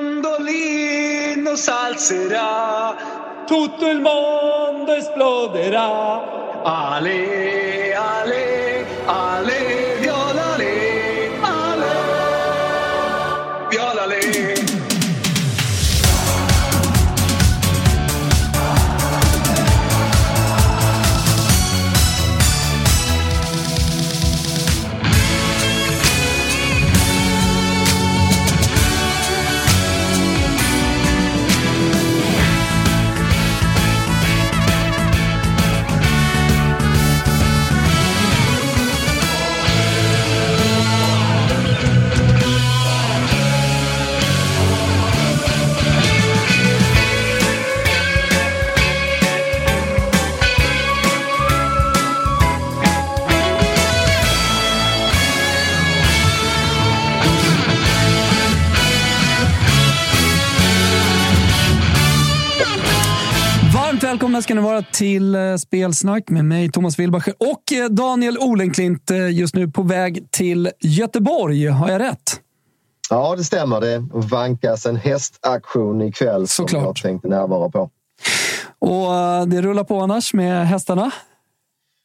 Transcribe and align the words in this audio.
Mandolino 0.00 1.56
s'alzerà, 1.56 2.96
tutto 3.46 3.86
il 3.86 4.00
mondo 4.00 4.94
esploderà. 4.94 6.62
Ale, 6.62 7.94
ale, 7.94 8.86
ale, 9.04 9.69
välkomna 64.40 64.42
ska 64.42 64.54
ni 64.54 64.60
vara 64.60 64.82
till 64.92 65.34
eh, 65.34 65.56
Spelsnack 65.56 66.30
med 66.30 66.44
mig, 66.44 66.70
Thomas 66.70 66.98
Wilbacher 66.98 67.34
och 67.38 67.72
eh, 67.72 67.88
Daniel 67.88 68.38
Olenklint. 68.38 69.10
eh, 69.10 69.30
Just 69.30 69.54
nu 69.54 69.68
på 69.68 69.82
väg 69.82 70.30
till 70.30 70.70
Göteborg. 70.80 71.66
Har 71.66 71.88
jag 71.88 72.00
rätt? 72.00 72.40
Ja, 73.10 73.36
det 73.36 73.44
stämmer. 73.44 73.80
Det 73.80 74.06
vankas 74.12 74.86
en 74.86 74.96
hästaktion 74.96 76.02
ikväll 76.02 76.48
som 76.48 76.68
Såklart. 76.68 76.84
jag 76.84 76.96
tänkte 76.96 77.28
närvara 77.28 77.70
på. 77.70 77.90
Och 78.78 79.48
det 79.48 79.62
rullar 79.62 79.84
på 79.84 80.00
annars 80.00 80.34
med 80.34 80.66
hästarna. 80.68 81.10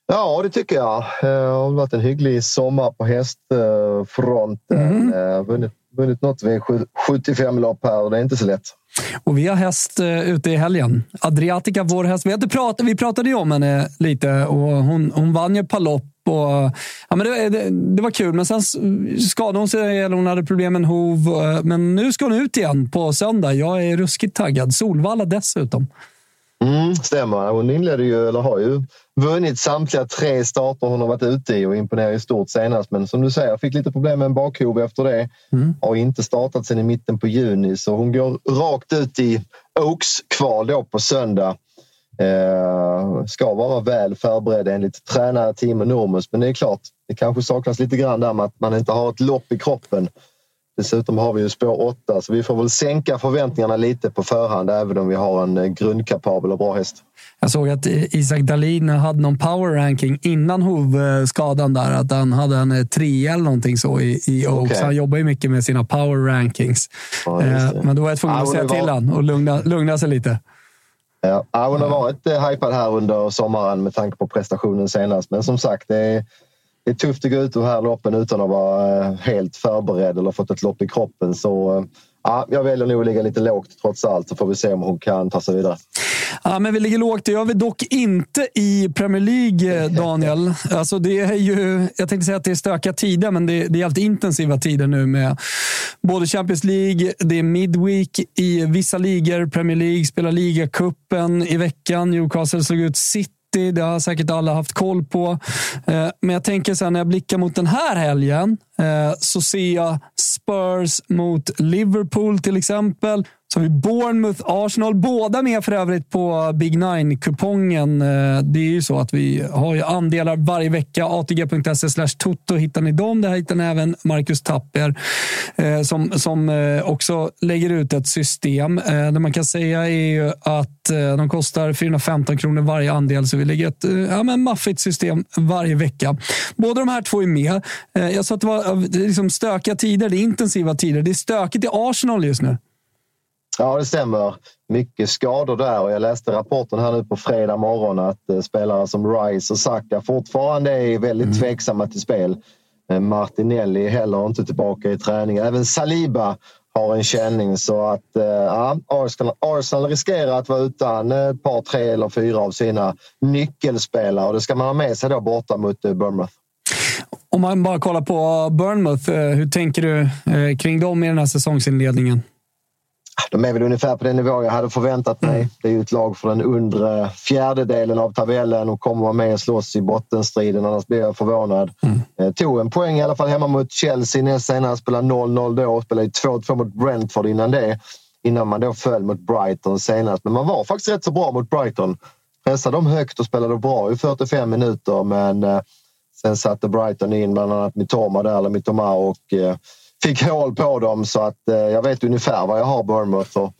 Ja, 0.07 0.39
det 0.43 0.49
tycker 0.49 0.75
jag. 0.75 1.03
Det 1.21 1.27
har 1.27 1.71
varit 1.71 1.93
en 1.93 2.01
hygglig 2.01 2.43
sommar 2.43 2.91
på 2.91 3.05
hästfronten. 3.05 5.13
Mm. 5.13 5.45
Vunnit, 5.45 5.71
vunnit 5.97 6.21
något 6.21 6.43
vid 6.43 6.61
sju- 6.63 6.85
75 7.07 7.59
lopp 7.59 7.79
här 7.83 8.01
och 8.01 8.11
det 8.11 8.17
är 8.17 8.21
inte 8.21 8.37
så 8.37 8.45
lätt. 8.45 8.61
Och 9.23 9.37
vi 9.37 9.47
har 9.47 9.55
häst 9.55 9.99
eh, 9.99 10.29
ute 10.29 10.51
i 10.51 10.55
helgen. 10.55 11.03
Adriatica, 11.21 11.83
vår 11.83 12.03
häst. 12.03 12.25
Vi, 12.25 12.29
har 12.29 12.37
inte 12.37 12.47
pratat, 12.47 12.85
vi 12.87 12.95
pratade 12.95 13.29
ju 13.29 13.35
om 13.35 13.51
henne 13.51 13.87
lite 13.99 14.29
och 14.45 14.57
hon, 14.57 15.11
hon 15.15 15.33
vann 15.33 15.55
ju 15.55 15.61
ett 15.61 15.69
par 15.69 15.79
lopp. 15.79 16.03
Och, 16.27 16.71
ja, 17.09 17.15
men 17.15 17.19
det, 17.27 17.49
det, 17.49 17.69
det 17.95 18.01
var 18.01 18.11
kul, 18.11 18.33
men 18.33 18.45
sen 18.45 18.61
skadade 19.19 19.57
hon 19.59 19.67
sig 19.67 20.01
eller 20.01 20.15
hon 20.15 20.27
hade 20.27 20.43
problem 20.43 20.73
med 20.73 20.79
en 20.79 20.85
hov. 20.85 21.27
eh, 21.27 21.63
Men 21.63 21.95
nu 21.95 22.13
ska 22.13 22.25
hon 22.25 22.33
ut 22.33 22.57
igen 22.57 22.89
på 22.91 23.13
söndag. 23.13 23.53
Jag 23.53 23.83
är 23.85 23.97
ruskigt 23.97 24.35
taggad. 24.35 24.73
Solvalla 24.73 25.25
dessutom. 25.25 25.87
Mm, 26.63 26.95
stämmer. 26.95 27.49
Hon 27.51 27.69
inledde 27.69 28.03
ju, 28.03 28.27
eller 28.29 28.41
har 28.41 28.59
ju 28.59 28.83
vunnit 29.21 29.59
samtliga 29.59 30.05
tre 30.05 30.45
starter 30.45 30.87
hon 30.87 31.01
har 31.01 31.07
varit 31.07 31.23
ute 31.23 31.55
i 31.55 31.65
och 31.65 31.75
imponerar 31.75 32.11
i 32.11 32.19
stort 32.19 32.49
senast. 32.49 32.91
Men 32.91 33.07
som 33.07 33.21
du 33.21 33.31
säger, 33.31 33.57
fick 33.57 33.73
lite 33.73 33.91
problem 33.91 34.19
med 34.19 34.25
en 34.25 34.33
bakhov 34.33 34.79
efter 34.79 35.03
det. 35.03 35.29
Har 35.81 35.95
inte 35.95 36.23
startat 36.23 36.65
sedan 36.65 36.79
i 36.79 36.83
mitten 36.83 37.19
på 37.19 37.27
juni 37.27 37.77
så 37.77 37.95
hon 37.95 38.11
går 38.11 38.39
rakt 38.49 38.93
ut 38.93 39.19
i 39.19 39.41
Oaks 39.79 40.07
kval 40.37 40.67
då 40.67 40.83
på 40.83 40.99
söndag. 40.99 41.57
Eh, 42.17 43.25
ska 43.25 43.53
vara 43.53 43.81
väl 43.81 44.15
förberedd 44.15 44.67
enligt 44.67 45.05
tränare 45.05 45.53
Timo 45.53 45.83
Nurmos. 45.83 46.31
Men 46.31 46.41
det 46.41 46.47
är 46.47 46.53
klart, 46.53 46.81
det 47.07 47.15
kanske 47.15 47.41
saknas 47.41 47.79
lite 47.79 47.97
grann 47.97 48.19
där 48.19 48.33
med 48.33 48.45
att 48.45 48.59
man 48.59 48.75
inte 48.77 48.91
har 48.91 49.09
ett 49.09 49.19
lopp 49.19 49.51
i 49.51 49.59
kroppen. 49.59 50.09
Dessutom 50.77 51.17
har 51.17 51.33
vi 51.33 51.41
ju 51.41 51.49
spår 51.49 51.81
8 51.81 52.21
så 52.21 52.33
vi 52.33 52.43
får 52.43 52.55
väl 52.55 52.69
sänka 52.69 53.19
förväntningarna 53.19 53.77
lite 53.77 54.09
på 54.11 54.23
förhand 54.23 54.69
även 54.69 54.97
om 54.97 55.07
vi 55.07 55.15
har 55.15 55.43
en 55.43 55.57
eh, 55.57 55.65
grundkapabel 55.65 56.51
och 56.51 56.57
bra 56.57 56.73
häst. 56.73 56.95
Jag 57.39 57.51
såg 57.51 57.69
att 57.69 57.85
Isak 57.85 58.39
Dahlin 58.41 58.89
hade 58.89 59.19
någon 59.21 59.37
power 59.37 59.73
ranking 59.73 60.19
innan 60.21 60.61
hovskadan 60.61 61.73
där. 61.73 61.91
Att 61.91 62.11
han 62.11 62.33
hade 62.33 62.55
en 62.57 62.71
eh, 62.71 62.85
trea 62.85 63.33
eller 63.33 63.43
någonting 63.43 63.77
så 63.77 63.99
i, 63.99 64.19
i 64.27 64.47
Oaks. 64.47 64.71
Okej. 64.71 64.83
Han 64.83 64.95
jobbar 64.95 65.17
ju 65.17 65.23
mycket 65.23 65.51
med 65.51 65.63
sina 65.63 65.83
power 65.83 66.25
rankings. 66.25 66.89
Ja. 67.25 67.41
Eh, 67.41 67.73
Men 67.83 67.95
då 67.95 68.01
var 68.01 68.09
jag 68.09 68.17
tvungen 68.19 68.37
att 68.37 68.49
säga 68.49 68.63
var- 68.63 68.75
till 68.75 68.89
han 68.89 69.09
och 69.13 69.23
lugna, 69.23 69.61
lugna 69.61 69.97
sig 69.97 70.09
lite. 70.09 70.39
Ja, 71.21 71.67
hon 71.67 71.81
har 71.81 71.89
varit 71.89 72.27
eh, 72.27 72.47
hypad 72.49 72.73
här 72.73 72.89
under 72.89 73.29
sommaren 73.29 73.83
med 73.83 73.93
tanke 73.93 74.17
på 74.17 74.27
prestationen 74.27 74.89
senast. 74.89 75.31
Men 75.31 75.43
som 75.43 75.57
sagt, 75.57 75.87
det 75.87 75.97
är, 75.97 76.25
det 76.85 76.91
är 76.91 76.95
tufft 76.95 77.25
att 77.25 77.31
gå 77.31 77.37
ut 77.37 77.53
de 77.53 77.63
här 77.63 77.81
loppen 77.81 78.13
utan 78.13 78.41
att 78.41 78.49
vara 78.49 79.05
eh, 79.05 79.13
helt 79.13 79.55
förberedd 79.55 80.17
eller 80.17 80.31
fått 80.31 80.51
ett 80.51 80.61
lopp 80.61 80.81
i 80.81 80.87
kroppen. 80.87 81.33
Så 81.33 81.77
eh, 81.77 81.85
ja, 82.23 82.45
jag 82.49 82.63
väljer 82.63 82.87
nog 82.87 83.01
att 83.01 83.07
ligga 83.07 83.21
lite 83.21 83.39
lågt 83.39 83.69
trots 83.81 84.05
allt 84.05 84.29
så 84.29 84.35
får 84.35 84.47
vi 84.47 84.55
se 84.55 84.73
om 84.73 84.81
hon 84.81 84.99
kan 84.99 85.29
ta 85.29 85.41
sig 85.41 85.55
vidare. 85.55 85.77
Ja, 86.43 86.59
men 86.59 86.73
vi 86.73 86.79
ligger 86.79 86.97
lågt. 86.97 87.25
Det 87.25 87.31
gör 87.31 87.45
vi 87.45 87.53
dock 87.53 87.83
inte 87.83 88.47
i 88.55 88.89
Premier 88.95 89.21
League, 89.21 89.83
eh, 89.83 89.91
Daniel. 89.91 90.53
Alltså, 90.71 90.99
det 90.99 91.19
är 91.19 91.33
ju, 91.33 91.87
jag 91.97 92.09
tänkte 92.09 92.25
säga 92.25 92.37
att 92.37 92.43
det 92.43 92.51
är 92.51 92.55
stökiga 92.55 92.93
tider, 92.93 93.31
men 93.31 93.45
det, 93.45 93.67
det 93.67 93.81
är 93.81 93.85
alltid 93.85 94.03
intensiva 94.03 94.57
tider 94.57 94.87
nu 94.87 95.05
med 95.05 95.37
både 96.01 96.27
Champions 96.27 96.63
League, 96.63 97.13
det 97.19 97.39
är 97.39 97.43
Midweek 97.43 98.19
i 98.37 98.65
vissa 98.65 98.97
ligor. 98.97 99.47
Premier 99.47 99.75
League 99.77 100.05
spelar 100.05 100.31
ligacupen 100.31 101.47
i 101.47 101.57
veckan. 101.57 102.11
Newcastle 102.11 102.63
slog 102.63 102.79
ut 102.79 102.97
City. 102.97 103.34
Det 103.55 103.81
har 103.81 103.99
säkert 103.99 104.29
alla 104.29 104.53
haft 104.53 104.73
koll 104.73 105.03
på. 105.03 105.39
Eh, 105.87 106.07
men 106.21 106.33
jag 106.33 106.43
tänker 106.43 106.73
så 106.73 106.85
här, 106.85 106.91
när 106.91 106.99
jag 106.99 107.07
blickar 107.07 107.37
mot 107.37 107.55
den 107.55 107.67
här 107.67 107.95
helgen 107.95 108.57
Eh, 108.79 109.13
så 109.19 109.41
ser 109.41 109.73
jag 109.73 109.99
Spurs 110.19 111.01
mot 111.07 111.59
Liverpool 111.59 112.39
till 112.39 112.57
exempel. 112.57 113.25
Så 113.53 113.59
har 113.59 113.63
vi 113.63 113.69
Bournemouth, 113.69 114.41
Arsenal. 114.45 114.95
Båda 114.95 115.41
med 115.41 115.65
för 115.65 115.71
övrigt 115.71 116.09
på 116.09 116.51
Big 116.53 116.77
Nine-kupongen. 116.77 118.01
Eh, 118.01 118.43
det 118.43 118.59
är 118.59 118.69
ju 118.71 118.81
så 118.81 118.99
att 118.99 119.13
vi 119.13 119.43
har 119.51 119.75
ju 119.75 119.83
andelar 119.83 120.37
varje 120.37 120.69
vecka. 120.69 121.05
ATG.se 121.05 121.89
slash 121.89 122.07
toto 122.17 122.55
hittar 122.55 122.81
ni 122.81 122.91
dem. 122.91 123.21
Där 123.21 123.35
hittar 123.35 123.55
ni 123.55 123.63
även 123.63 123.95
Marcus 124.03 124.41
Tapper 124.41 124.95
eh, 125.55 125.81
som, 125.81 126.11
som 126.19 126.51
också 126.83 127.31
lägger 127.41 127.69
ut 127.69 127.93
ett 127.93 128.07
system. 128.07 128.81
Det 128.85 129.19
man 129.19 129.33
kan 129.33 129.45
säga 129.45 129.83
är 129.83 130.13
ju 130.13 130.31
att 130.41 130.69
de 131.17 131.29
kostar 131.29 131.73
415 131.73 132.37
kronor 132.37 132.61
varje 132.61 132.91
andel. 132.91 133.27
Så 133.27 133.37
vi 133.37 133.45
lägger 133.45 133.67
ett 133.67 133.85
ja, 134.09 134.23
men 134.23 134.41
maffigt 134.41 134.79
system 134.79 135.25
varje 135.37 135.75
vecka. 135.75 136.17
Båda 136.55 136.79
de 136.79 136.89
här 136.89 137.01
två 137.01 137.23
är 137.23 137.27
med. 137.27 137.61
Jag 137.93 138.25
sa 138.25 138.35
att 138.35 138.41
det 138.41 138.47
var 138.47 138.64
det 138.73 138.99
är 138.99 139.07
liksom 139.07 139.29
stökiga 139.29 139.75
tider. 139.75 140.09
Det 140.09 140.17
är 140.17 140.23
intensiva 140.23 140.75
tider. 140.75 141.01
Det 141.01 141.11
är 141.11 141.15
stökigt 141.15 141.65
i 141.65 141.67
Arsenal 141.71 142.25
just 142.25 142.41
nu. 142.41 142.57
Ja, 143.57 143.77
det 143.77 143.85
stämmer. 143.85 144.35
Mycket 144.69 145.09
skador 145.09 145.57
där 145.57 145.81
och 145.81 145.91
jag 145.91 146.01
läste 146.01 146.31
rapporten 146.31 146.79
här 146.79 146.91
nu 146.91 147.03
på 147.03 147.15
fredag 147.15 147.57
morgon 147.57 147.99
att 147.99 148.29
eh, 148.29 148.41
spelare 148.41 148.87
som 148.87 149.15
Rice 149.15 149.53
och 149.53 149.59
Saka 149.59 150.01
fortfarande 150.01 150.71
är 150.71 150.99
väldigt 150.99 151.39
tveksamma 151.39 151.87
till 151.87 152.01
spel. 152.01 152.37
Martinelli 152.99 153.85
är 153.85 153.89
heller 153.89 154.25
inte 154.25 154.45
tillbaka 154.45 154.91
i 154.91 154.97
träning. 154.97 155.37
Även 155.37 155.65
Saliba 155.65 156.37
har 156.73 156.95
en 156.95 157.03
känning 157.03 157.57
så 157.57 157.85
att 157.85 158.03
ja, 158.13 158.77
Arsenal, 158.87 159.35
Arsenal 159.39 159.89
riskerar 159.89 160.39
att 160.39 160.49
vara 160.49 160.59
utan 160.59 161.11
ett 161.11 161.43
par, 161.43 161.61
tre 161.61 161.89
eller 161.89 162.09
fyra 162.09 162.39
av 162.39 162.51
sina 162.51 162.95
nyckelspelare 163.21 164.27
och 164.27 164.33
det 164.33 164.41
ska 164.41 164.55
man 164.55 164.67
ha 164.67 164.73
med 164.73 164.97
sig 164.97 165.09
då 165.09 165.21
borta 165.21 165.57
mot 165.57 165.81
Bournemouth. 165.81 166.33
Om 167.35 167.41
man 167.41 167.63
bara 167.63 167.79
kollar 167.79 168.01
på 168.01 168.49
Bournemouth, 168.51 169.11
hur 169.11 169.49
tänker 169.49 169.81
du 169.81 170.09
kring 170.57 170.79
dem 170.79 171.03
i 171.03 171.07
den 171.07 171.17
här 171.17 171.25
säsongsinledningen? 171.25 172.21
De 173.31 173.45
är 173.45 173.53
väl 173.53 173.61
ungefär 173.61 173.97
på 173.97 174.03
den 174.03 174.15
nivå 174.15 174.43
jag 174.43 174.51
hade 174.51 174.69
förväntat 174.69 175.21
mig. 175.21 175.35
Mm. 175.35 175.49
Det 175.61 175.67
är 175.67 175.71
ju 175.71 175.81
ett 175.81 175.91
lag 175.91 176.17
för 176.17 176.29
den 176.29 176.41
undre 176.41 177.09
fjärdedelen 177.09 177.99
av 177.99 178.13
tabellen 178.13 178.69
och 178.69 178.79
kommer 178.79 179.01
vara 179.01 179.13
med 179.13 179.33
och 179.33 179.39
slåss 179.39 179.75
i 179.75 179.81
bottenstriden. 179.81 180.65
Annars 180.65 180.87
blir 180.87 180.99
jag 180.99 181.17
förvånad. 181.17 181.71
Mm. 181.81 182.01
Eh, 182.19 182.31
tog 182.31 182.59
en 182.59 182.69
poäng 182.69 182.97
i 182.97 183.01
alla 183.01 183.15
fall 183.15 183.27
hemma 183.27 183.47
mot 183.47 183.71
Chelsea 183.71 184.23
näst 184.23 184.45
senast. 184.45 184.81
Spelade 184.81 185.07
0-0 185.07 185.55
då 185.55 185.75
och 185.75 185.83
spelade 185.83 186.07
2-2 186.07 186.55
mot 186.55 186.73
Brentford 186.73 187.25
innan 187.25 187.51
det. 187.51 187.79
Innan 188.23 188.47
man 188.47 188.61
då 188.61 188.73
föll 188.73 189.03
mot 189.03 189.19
Brighton 189.19 189.79
senast. 189.79 190.23
Men 190.23 190.33
man 190.33 190.47
var 190.47 190.63
faktiskt 190.63 190.89
rätt 190.89 191.03
så 191.03 191.11
bra 191.11 191.31
mot 191.31 191.49
Brighton. 191.49 191.97
Pressade 192.45 192.77
dem 192.77 192.85
högt 192.85 193.19
och 193.19 193.25
spelade 193.25 193.57
bra 193.57 193.91
i 193.91 193.95
45 193.95 194.49
minuter 194.49 195.03
men 195.03 195.43
eh, 195.43 195.59
sen 196.21 196.37
satte 196.37 196.69
Brighton 196.69 197.13
in 197.13 197.33
bland 197.33 197.53
annat 197.53 197.75
Mitoma 197.75 198.23
där, 198.23 198.37
eller 198.37 198.49
Mitoma 198.49 198.93
och 198.93 199.33
eh, 199.33 199.55
fick 200.03 200.23
hål 200.23 200.55
på 200.55 200.79
dem 200.79 201.05
så 201.05 201.21
att 201.21 201.49
eh, 201.51 201.57
jag 201.57 201.83
vet 201.83 202.03
ungefär 202.03 202.47
vad 202.47 202.59
jag 202.59 202.65
har 202.65 202.83
Bournemouth. 202.83 203.37
Och 203.37 203.53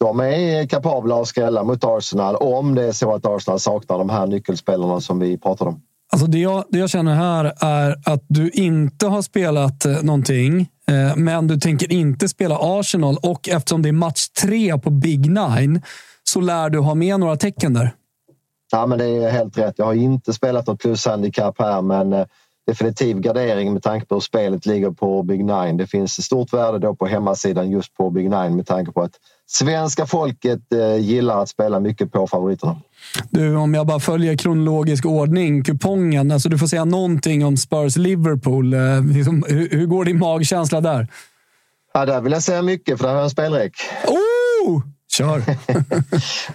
de 0.00 0.20
är 0.20 0.66
kapabla 0.66 1.20
att 1.20 1.28
skrälla 1.28 1.64
mot 1.64 1.84
Arsenal 1.84 2.36
om 2.36 2.74
det 2.74 2.84
är 2.84 2.92
så 2.92 3.14
att 3.14 3.26
Arsenal 3.26 3.60
saknar 3.60 3.98
de 3.98 4.10
här 4.10 4.26
nyckelspelarna 4.26 5.00
som 5.00 5.18
vi 5.18 5.38
pratade 5.38 5.70
om. 5.70 5.80
Alltså 6.12 6.26
det, 6.26 6.38
jag, 6.38 6.64
det 6.68 6.78
jag 6.78 6.90
känner 6.90 7.14
här 7.14 7.52
är 7.60 7.96
att 8.04 8.24
du 8.28 8.50
inte 8.50 9.06
har 9.06 9.22
spelat 9.22 9.84
eh, 9.84 10.02
någonting, 10.02 10.60
eh, 10.88 11.16
men 11.16 11.46
du 11.46 11.60
tänker 11.60 11.92
inte 11.92 12.28
spela 12.28 12.58
Arsenal 12.60 13.16
och 13.22 13.48
eftersom 13.48 13.82
det 13.82 13.88
är 13.88 13.92
match 13.92 14.28
tre 14.42 14.78
på 14.78 14.90
Big 14.90 15.30
Nine 15.30 15.82
så 16.24 16.40
lär 16.40 16.70
du 16.70 16.78
ha 16.78 16.94
med 16.94 17.20
några 17.20 17.36
tecken 17.36 17.74
där. 17.74 17.94
Ja, 18.72 18.86
men 18.86 18.98
det 18.98 19.04
är 19.04 19.30
helt 19.30 19.58
rätt. 19.58 19.74
Jag 19.76 19.84
har 19.84 19.94
inte 19.94 20.32
spelat 20.32 20.66
något 20.66 20.80
plushandikapp 20.80 21.54
här, 21.58 21.82
men 21.82 22.26
definitiv 22.66 23.20
gardering 23.20 23.72
med 23.72 23.82
tanke 23.82 24.06
på 24.06 24.14
hur 24.14 24.20
spelet 24.20 24.66
ligger 24.66 24.90
på 24.90 25.22
Big 25.22 25.44
Nine. 25.44 25.76
Det 25.76 25.86
finns 25.86 26.24
stort 26.24 26.52
värde 26.52 26.78
då 26.78 26.94
på 26.94 27.06
hemmasidan 27.06 27.70
just 27.70 27.94
på 27.94 28.10
Big 28.10 28.30
Nine 28.30 28.56
med 28.56 28.66
tanke 28.66 28.92
på 28.92 29.02
att 29.02 29.12
svenska 29.46 30.06
folket 30.06 30.72
eh, 30.72 30.96
gillar 30.96 31.42
att 31.42 31.48
spela 31.48 31.80
mycket 31.80 32.12
på 32.12 32.26
favoriterna. 32.26 32.76
Du, 33.30 33.56
om 33.56 33.74
jag 33.74 33.86
bara 33.86 34.00
följer 34.00 34.36
kronologisk 34.36 35.06
ordning, 35.06 35.64
kupongen. 35.64 36.30
Alltså 36.30 36.48
du 36.48 36.58
får 36.58 36.66
säga 36.66 36.84
någonting 36.84 37.44
om 37.44 37.56
Spurs-Liverpool. 37.56 38.74
Eh, 38.74 39.16
liksom, 39.16 39.44
hur, 39.48 39.68
hur, 39.68 39.86
går 39.86 40.04
din 40.04 40.18
magkänsla 40.18 40.80
där? 40.80 41.08
Ja, 41.94 42.06
där 42.06 42.20
vill 42.20 42.32
jag 42.32 42.42
säga 42.42 42.62
mycket, 42.62 42.98
för 42.98 43.04
där 43.04 43.10
har 43.12 43.18
jag 43.18 43.24
en 43.24 43.30
spelrek. 43.30 43.72
Oh! 44.06 44.82
Kör! 45.16 45.44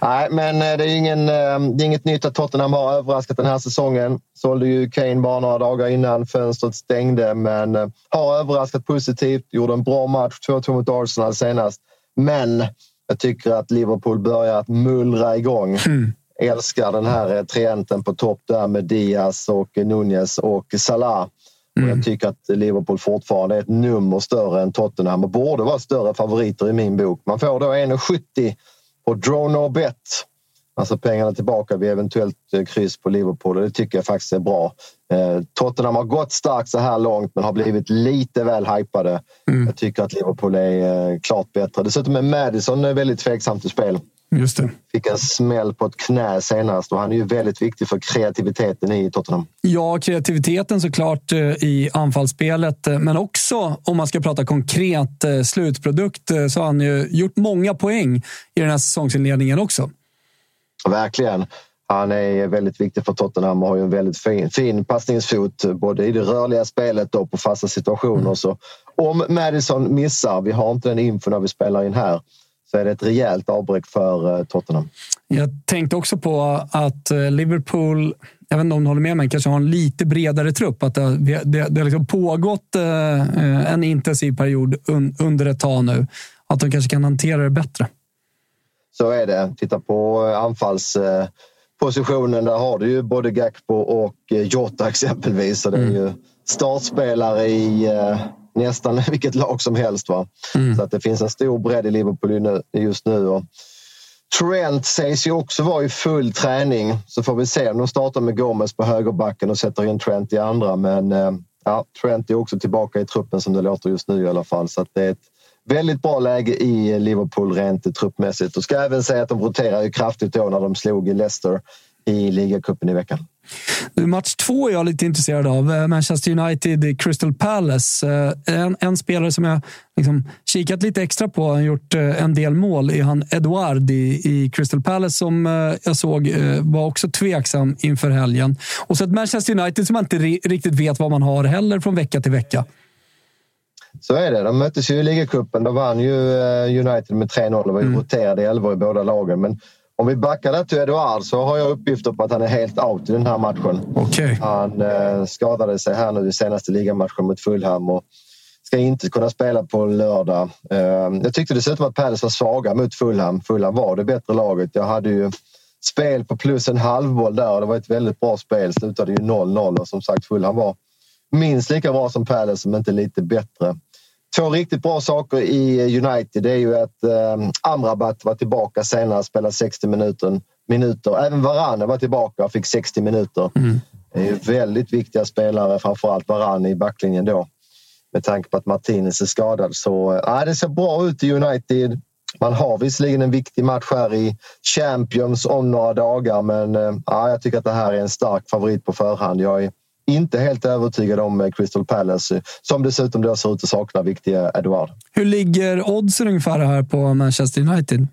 Nej, 0.00 0.28
men 0.30 0.56
eh, 0.56 0.78
det 0.78 0.84
är, 0.84 0.96
ingen, 0.96 1.28
eh, 1.28 1.60
det 1.76 1.84
är 1.84 1.86
inget 1.86 2.04
nytt 2.04 2.24
att 2.24 2.34
Tottenham 2.34 2.72
har 2.72 2.92
överraskat 2.92 3.36
den 3.36 3.46
här 3.46 3.58
säsongen. 3.58 4.20
Sålde 4.34 4.66
ju 4.66 4.90
Kane 4.90 5.20
bara 5.20 5.40
några 5.40 5.58
dagar 5.58 5.88
innan 5.88 6.26
fönstret 6.26 6.74
stängde, 6.74 7.34
men 7.34 7.76
eh, 7.76 7.88
har 8.08 8.34
överraskat 8.34 8.84
positivt. 8.84 9.44
Gjorde 9.50 9.72
en 9.72 9.82
bra 9.82 10.06
match, 10.06 10.34
2-2 10.48 10.72
mot 10.72 10.88
Arsenal 10.88 11.34
senast. 11.34 11.80
Men 12.16 12.64
jag 13.08 13.18
tycker 13.18 13.52
att 13.52 13.70
Liverpool 13.70 14.18
börjar 14.18 14.54
att 14.54 14.68
mullra 14.68 15.36
igång. 15.36 15.76
Mm. 15.76 16.12
Älskar 16.40 16.92
den 16.92 17.06
här 17.06 17.44
trienten 17.44 18.04
på 18.04 18.14
topp 18.14 18.40
där 18.48 18.68
med 18.68 18.84
Diaz 18.84 19.48
och 19.48 19.68
Nunez 19.76 20.38
och 20.38 20.66
Salah. 20.76 21.28
Mm. 21.78 21.96
jag 21.96 22.04
tycker 22.04 22.28
att 22.28 22.48
Liverpool 22.48 22.98
fortfarande 22.98 23.56
är 23.56 23.60
ett 23.60 23.68
nummer 23.68 24.20
större 24.20 24.62
än 24.62 24.72
Tottenham 24.72 25.24
och 25.24 25.30
borde 25.30 25.62
vara 25.62 25.78
större 25.78 26.14
favoriter 26.14 26.68
i 26.68 26.72
min 26.72 26.96
bok. 26.96 27.22
Man 27.26 27.38
får 27.38 27.60
då 27.60 27.66
1,70 27.66 28.54
på 29.06 29.14
draw 29.14 29.52
no 29.52 29.68
bet. 29.68 29.94
Alltså 30.76 30.98
pengarna 30.98 31.32
tillbaka 31.32 31.76
vid 31.76 31.90
eventuellt 31.90 32.36
eh, 32.52 32.64
kryss 32.64 33.00
på 33.00 33.08
Liverpool 33.08 33.56
och 33.56 33.62
det 33.62 33.70
tycker 33.70 33.98
jag 33.98 34.04
faktiskt 34.04 34.32
är 34.32 34.38
bra. 34.38 34.72
Eh, 35.12 35.42
Tottenham 35.54 35.96
har 35.96 36.04
gått 36.04 36.32
starkt 36.32 36.68
så 36.68 36.78
här 36.78 36.98
långt 36.98 37.32
men 37.34 37.44
har 37.44 37.52
blivit 37.52 37.90
lite 37.90 38.44
väl 38.44 38.66
hypade. 38.66 39.22
Mm. 39.50 39.66
Jag 39.66 39.76
tycker 39.76 40.02
att 40.02 40.12
Liverpool 40.12 40.54
är 40.54 41.10
eh, 41.10 41.18
klart 41.22 41.52
bättre. 41.52 41.82
Dessutom 41.82 42.16
är 42.16 42.22
Madison 42.22 42.82
väldigt 42.82 43.18
tveksam 43.18 43.60
till 43.60 43.70
spel. 43.70 44.00
Just 44.30 44.56
det. 44.56 44.70
Fick 44.92 45.06
en 45.06 45.18
smäll 45.18 45.74
på 45.74 45.86
ett 45.86 45.96
knä 45.96 46.40
senast 46.40 46.92
och 46.92 46.98
han 46.98 47.12
är 47.12 47.16
ju 47.16 47.24
väldigt 47.24 47.62
viktig 47.62 47.88
för 47.88 47.98
kreativiteten 47.98 48.92
i 48.92 49.10
Tottenham. 49.10 49.46
Ja, 49.60 49.98
kreativiteten 49.98 50.80
såklart 50.80 51.32
eh, 51.32 51.38
i 51.38 51.90
anfallsspelet, 51.92 52.86
eh, 52.86 52.98
men 52.98 53.16
också 53.16 53.76
om 53.84 53.96
man 53.96 54.06
ska 54.06 54.20
prata 54.20 54.44
konkret 54.44 55.24
eh, 55.24 55.42
slutprodukt 55.42 56.30
så 56.50 56.60
har 56.60 56.66
han 56.66 56.80
ju 56.80 57.08
gjort 57.10 57.36
många 57.36 57.74
poäng 57.74 58.16
i 58.54 58.60
den 58.60 58.70
här 58.70 58.78
säsongsinledningen 58.78 59.58
också. 59.58 59.90
Verkligen. 60.88 61.46
Han 61.86 62.12
är 62.12 62.46
väldigt 62.46 62.80
viktig 62.80 63.04
för 63.04 63.12
Tottenham 63.12 63.62
och 63.62 63.68
har 63.68 63.76
ju 63.76 63.82
en 63.82 63.90
väldigt 63.90 64.18
fin, 64.18 64.50
fin 64.50 64.84
passningsfot 64.84 65.64
både 65.64 66.06
i 66.06 66.12
det 66.12 66.20
rörliga 66.20 66.64
spelet 66.64 67.14
och 67.14 67.30
på 67.30 67.36
fasta 67.36 67.68
situationer. 67.68 68.20
Mm. 68.20 68.36
Så 68.36 68.58
om 68.96 69.24
Madison 69.28 69.94
missar, 69.94 70.40
vi 70.40 70.52
har 70.52 70.70
inte 70.70 70.88
den 70.88 70.98
info 70.98 71.30
när 71.30 71.40
vi 71.40 71.48
spelar 71.48 71.84
in 71.84 71.94
här, 71.94 72.20
så 72.70 72.78
är 72.78 72.84
det 72.84 72.90
ett 72.90 73.02
rejält 73.02 73.48
avbräck 73.48 73.86
för 73.86 74.38
eh, 74.38 74.44
Tottenham. 74.44 74.88
Jag 75.28 75.50
tänkte 75.64 75.96
också 75.96 76.16
på 76.16 76.66
att 76.70 77.10
eh, 77.10 77.30
Liverpool, 77.30 78.14
jag 78.48 78.56
vet 78.56 78.64
inte 78.64 78.76
om 78.76 78.84
du 78.84 78.88
håller 78.88 79.00
med 79.00 79.16
mig, 79.16 79.28
kanske 79.28 79.50
har 79.50 79.56
en 79.56 79.70
lite 79.70 80.06
bredare 80.06 80.52
trupp. 80.52 80.82
Att 80.82 80.94
det, 80.94 81.16
det, 81.44 81.44
det 81.44 81.80
har 81.80 81.84
liksom 81.84 82.06
pågått 82.06 82.74
eh, 82.74 83.72
en 83.72 83.84
intensiv 83.84 84.36
period 84.36 84.76
under 85.18 85.46
ett 85.46 85.60
tag 85.60 85.84
nu. 85.84 86.06
Att 86.46 86.60
de 86.60 86.70
kanske 86.70 86.90
kan 86.90 87.04
hantera 87.04 87.42
det 87.42 87.50
bättre. 87.50 87.86
Så 88.92 89.10
är 89.10 89.26
det. 89.26 89.54
Titta 89.58 89.80
på 89.80 90.20
anfallspositionen. 90.20 92.44
Där 92.44 92.58
har 92.58 92.78
du 92.78 92.90
ju 92.90 93.02
både 93.02 93.30
Gakpo 93.30 93.74
och 93.74 94.14
Jota 94.30 94.88
exempelvis. 94.88 95.60
Så 95.60 95.70
det 95.70 95.76
är 95.76 95.82
mm. 95.82 95.94
ju 95.94 96.12
startspelare 96.44 97.46
i 97.46 97.88
nästan 98.58 99.02
vilket 99.10 99.34
lag 99.34 99.62
som 99.62 99.74
helst. 99.74 100.08
Va? 100.08 100.26
Mm. 100.54 100.76
Så 100.76 100.82
att 100.82 100.90
det 100.90 101.00
finns 101.00 101.22
en 101.22 101.30
stor 101.30 101.58
bredd 101.58 101.86
i 101.86 101.90
Liverpool 101.90 102.62
just 102.72 103.06
nu. 103.06 103.28
Och 103.28 103.42
Trent 104.38 104.86
sägs 104.86 105.26
ju 105.26 105.32
också 105.32 105.62
vara 105.62 105.84
i 105.84 105.88
full 105.88 106.32
träning. 106.32 106.98
Så 107.06 107.22
får 107.22 107.34
vi 107.34 107.46
se 107.46 107.70
om 107.70 107.78
de 107.78 107.88
startar 107.88 108.20
med 108.20 108.36
Gomez 108.36 108.72
på 108.72 108.84
högerbacken 108.84 109.50
och 109.50 109.58
sätter 109.58 109.84
in 109.84 109.98
Trent 109.98 110.32
i 110.32 110.38
andra. 110.38 110.76
Men 110.76 111.12
eh, 111.12 111.32
ja, 111.64 111.84
Trent 112.02 112.30
är 112.30 112.34
också 112.34 112.58
tillbaka 112.58 113.00
i 113.00 113.06
truppen 113.06 113.40
som 113.40 113.52
det 113.52 113.62
låter 113.62 113.90
just 113.90 114.08
nu 114.08 114.24
i 114.24 114.28
alla 114.28 114.44
fall. 114.44 114.68
Så 114.68 114.86
det 114.92 115.02
är 115.02 115.10
ett 115.10 115.18
väldigt 115.64 116.02
bra 116.02 116.18
läge 116.18 116.62
i 116.62 116.98
Liverpool 116.98 117.52
rent 117.52 117.96
truppmässigt. 117.96 118.56
Och 118.56 118.64
ska 118.64 118.76
även 118.76 119.02
säga 119.02 119.22
att 119.22 119.28
de 119.28 119.40
roterar 119.40 119.82
ju 119.82 119.90
kraftigt 119.90 120.32
då 120.32 120.48
när 120.48 120.60
de 120.60 120.74
slog 120.74 121.08
Leicester 121.08 121.60
i 122.08 122.30
ligacupen 122.30 122.88
i 122.88 122.94
veckan. 122.94 123.18
Match 123.94 124.34
två 124.34 124.68
är 124.68 124.72
jag 124.72 124.86
lite 124.86 125.06
intresserad 125.06 125.46
av. 125.46 125.72
Eh, 125.72 125.86
Manchester 125.86 126.38
United, 126.38 127.00
Crystal 127.00 127.34
Palace. 127.34 128.06
Eh, 128.06 128.54
en, 128.54 128.76
en 128.80 128.96
spelare 128.96 129.32
som 129.32 129.44
jag 129.44 129.60
liksom 129.96 130.28
kikat 130.46 130.82
lite 130.82 131.02
extra 131.02 131.28
på, 131.28 131.42
har 131.42 131.60
gjort 131.60 131.94
eh, 131.94 132.22
en 132.22 132.34
del 132.34 132.54
mål, 132.54 132.90
är 132.90 133.02
han 133.02 133.24
Edouard 133.30 133.90
i, 133.90 134.20
i 134.24 134.50
Crystal 134.50 134.82
Palace 134.82 135.16
som 135.16 135.46
jag 135.84 135.96
såg 135.96 136.34
var 136.60 136.86
också 136.86 137.10
tveksam 137.10 137.76
inför 137.80 138.10
helgen. 138.10 138.56
Och 138.86 138.96
så 138.96 139.04
ett 139.04 139.10
Manchester 139.10 139.60
United 139.60 139.86
som 139.86 139.94
man 139.94 140.04
inte 140.04 140.18
riktigt 140.48 140.74
vet 140.74 140.98
vad 140.98 141.10
man 141.10 141.22
har 141.22 141.44
heller 141.44 141.80
från 141.80 141.94
vecka 141.94 142.20
till 142.20 142.32
vecka. 142.32 142.64
Så 144.00 144.14
är 144.14 144.32
det. 144.32 144.42
De 144.42 144.58
möttes 144.58 144.90
ju 144.90 144.94
i 144.94 145.02
ligacupen. 145.02 145.64
Då 145.64 145.72
vann 145.72 146.00
ju 146.00 146.12
United 146.78 147.16
med 147.16 147.28
3-0 147.28 147.54
och 147.54 147.74
var 147.74 147.80
mm. 147.80 147.96
roterade 147.96 148.42
elvor 148.42 148.72
i 148.72 148.76
båda 148.76 149.02
lagen. 149.02 149.40
Men 149.40 149.60
om 149.98 150.06
vi 150.06 150.16
backar 150.16 150.52
där 150.52 150.64
till 150.64 150.78
Eduard 150.78 151.22
så 151.22 151.44
har 151.44 151.58
jag 151.58 151.70
uppgifter 151.70 152.12
på 152.12 152.24
att 152.24 152.32
han 152.32 152.42
är 152.42 152.46
helt 152.46 152.78
out 152.78 153.08
i 153.08 153.12
den 153.12 153.26
här 153.26 153.38
matchen. 153.38 153.80
Okay. 153.94 154.34
Han 154.34 154.80
eh, 154.80 155.24
skadade 155.24 155.78
sig 155.78 155.94
här 155.94 156.12
nu 156.12 156.28
i 156.28 156.32
senaste 156.32 156.72
ligamatchen 156.72 157.24
mot 157.24 157.40
Fulham 157.40 157.90
och 157.90 158.04
ska 158.62 158.76
inte 158.76 159.10
kunna 159.10 159.30
spela 159.30 159.62
på 159.62 159.86
lördag. 159.86 160.50
Eh, 160.70 160.78
jag 161.22 161.34
tyckte 161.34 161.54
dessutom 161.54 161.86
att 161.86 161.94
Palace 161.94 162.26
var 162.26 162.30
svaga 162.30 162.74
mot 162.74 162.94
Fulham. 162.94 163.40
Fulham 163.40 163.74
var 163.74 163.96
det 163.96 164.04
bättre 164.04 164.34
laget. 164.34 164.70
Jag 164.72 164.84
hade 164.84 165.08
ju 165.08 165.30
spel 165.84 166.24
på 166.24 166.36
plus 166.36 166.68
en 166.68 166.76
halvboll 166.76 167.36
där 167.36 167.54
och 167.54 167.60
det 167.60 167.66
var 167.66 167.76
ett 167.76 167.90
väldigt 167.90 168.20
bra 168.20 168.36
spel. 168.36 168.74
Slutade 168.74 169.12
ju 169.12 169.18
0-0 169.18 169.78
och 169.78 169.88
som 169.88 170.02
sagt 170.02 170.24
Fulham 170.26 170.56
var 170.56 170.76
minst 171.32 171.70
lika 171.70 171.92
bra 171.92 172.08
som 172.08 172.24
Palace, 172.24 172.68
om 172.68 172.74
inte 172.74 172.92
lite 172.92 173.22
bättre. 173.22 173.76
Två 174.36 174.50
riktigt 174.50 174.82
bra 174.82 175.00
saker 175.00 175.38
i 175.38 175.98
United 175.98 176.42
det 176.42 176.50
är 176.50 176.56
ju 176.56 176.76
att 176.76 177.02
eh, 177.04 177.50
Amrabat 177.62 178.24
var 178.24 178.34
tillbaka 178.34 178.84
senare, 178.84 179.22
spelade 179.22 179.52
60 179.52 179.86
minuter. 179.86 180.40
minuter. 180.68 181.26
Även 181.26 181.42
Varane 181.42 181.86
var 181.86 181.98
tillbaka 181.98 182.44
och 182.44 182.52
fick 182.52 182.66
60 182.66 183.02
minuter. 183.02 183.50
Mm. 183.54 183.80
Det 184.14 184.20
är 184.20 184.24
ju 184.24 184.34
väldigt 184.34 184.92
viktiga 184.92 185.24
spelare, 185.24 185.78
framförallt 185.78 186.28
Varane 186.28 186.68
i 186.68 186.74
backlinjen 186.74 187.24
då. 187.24 187.48
Med 188.12 188.24
tanke 188.24 188.48
på 188.48 188.56
att 188.56 188.66
Martinez 188.66 189.20
är 189.20 189.26
skadad. 189.26 189.74
Så 189.74 190.12
äh, 190.12 190.44
det 190.44 190.54
ser 190.54 190.68
bra 190.68 191.04
ut 191.08 191.22
i 191.22 191.32
United. 191.32 192.00
Man 192.40 192.52
har 192.52 192.78
visserligen 192.78 193.22
en 193.22 193.30
viktig 193.30 193.64
match 193.64 193.86
här 193.90 194.14
i 194.14 194.36
Champions 194.74 195.46
om 195.46 195.70
några 195.70 195.94
dagar 195.94 196.42
men 196.42 196.76
äh, 196.76 196.94
jag 197.06 197.42
tycker 197.42 197.58
att 197.58 197.64
det 197.64 197.72
här 197.72 197.92
är 197.92 198.00
en 198.00 198.08
stark 198.08 198.50
favorit 198.50 198.84
på 198.84 198.92
förhand. 198.92 199.40
Jag 199.40 199.64
är 199.64 199.72
inte 200.08 200.38
helt 200.38 200.64
övertygad 200.64 201.20
om 201.20 201.40
eh, 201.40 201.50
Crystal 201.50 201.84
Palace 201.84 202.42
som 202.62 202.82
dessutom 202.82 203.22
då 203.22 203.36
ser 203.36 203.54
ut 203.54 203.64
att 203.64 203.68
sakna 203.68 204.02
viktiga 204.02 204.50
Eduard. 204.50 204.90
Hur 205.12 205.24
ligger 205.24 205.90
oddsen 205.90 206.28
ungefär 206.28 206.58
här 206.58 206.82
på 206.82 207.14
Manchester 207.14 207.60
United? 207.60 208.06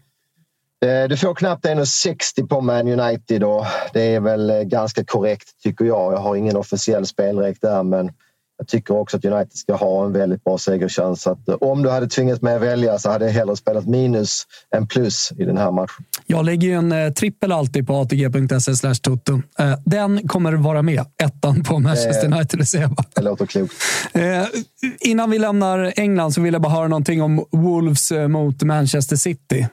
Eh, 0.86 1.08
du 1.10 1.18
får 1.18 1.36
knappt 1.36 1.66
1,60 1.66 2.48
på 2.48 2.62
Man 2.62 2.88
United 2.88 3.44
och 3.44 3.66
det 3.94 4.02
är 4.16 4.20
väl 4.20 4.64
ganska 4.64 5.06
korrekt 5.06 5.62
tycker 5.64 5.86
jag. 5.86 6.14
Jag 6.14 6.18
har 6.18 6.36
ingen 6.36 6.58
officiell 6.58 7.06
spelräk 7.06 7.58
där 7.62 7.84
men 7.84 8.12
jag 8.58 8.68
tycker 8.68 8.98
också 8.98 9.18
att 9.18 9.26
United 9.26 9.58
ska 9.58 9.76
ha 9.76 10.06
en 10.06 10.12
väldigt 10.12 10.44
bra 10.44 10.58
segerchans. 10.58 11.28
Att, 11.28 11.48
eh, 11.50 11.56
om 11.56 11.84
du 11.84 11.90
hade 11.90 12.08
tvingats 12.08 12.42
mig 12.42 12.56
att 12.56 12.62
välja 12.62 13.00
så 13.00 13.10
hade 13.10 13.26
jag 13.26 13.32
hellre 13.32 13.56
spelat 13.56 13.86
minus 13.86 14.44
än 14.76 14.88
plus 14.88 15.32
i 15.38 15.46
den 15.46 15.58
här 15.58 15.72
matchen. 15.72 16.06
Jag 16.26 16.46
lägger 16.46 16.68
ju 16.68 16.74
en 16.74 16.92
eh, 16.92 17.12
trippel 17.12 17.52
alltid 17.52 17.88
på 17.88 18.02
atg.se 18.02 18.94
toto. 19.02 19.42
Eh, 19.60 19.74
den 19.86 20.28
kommer 20.28 20.54
vara 20.54 20.82
med, 20.82 21.06
ettan 21.24 21.64
på 21.64 21.80
Manchester 21.80 22.26
eh, 22.26 22.38
United. 22.38 22.60
Det, 22.60 22.90
det 23.16 23.22
låter 23.22 23.46
klokt. 23.46 23.74
Innan 25.00 25.32
vi 25.32 25.40
lämnar 25.40 25.94
England 25.96 26.32
så 26.32 26.42
vill 26.42 26.54
jag 26.54 26.62
bara 26.62 26.74
höra 26.74 26.88
någonting 26.88 27.22
om 27.22 27.46
Wolves 27.52 28.12
mot 28.28 28.64
Manchester 28.64 29.16
City. 29.16 29.68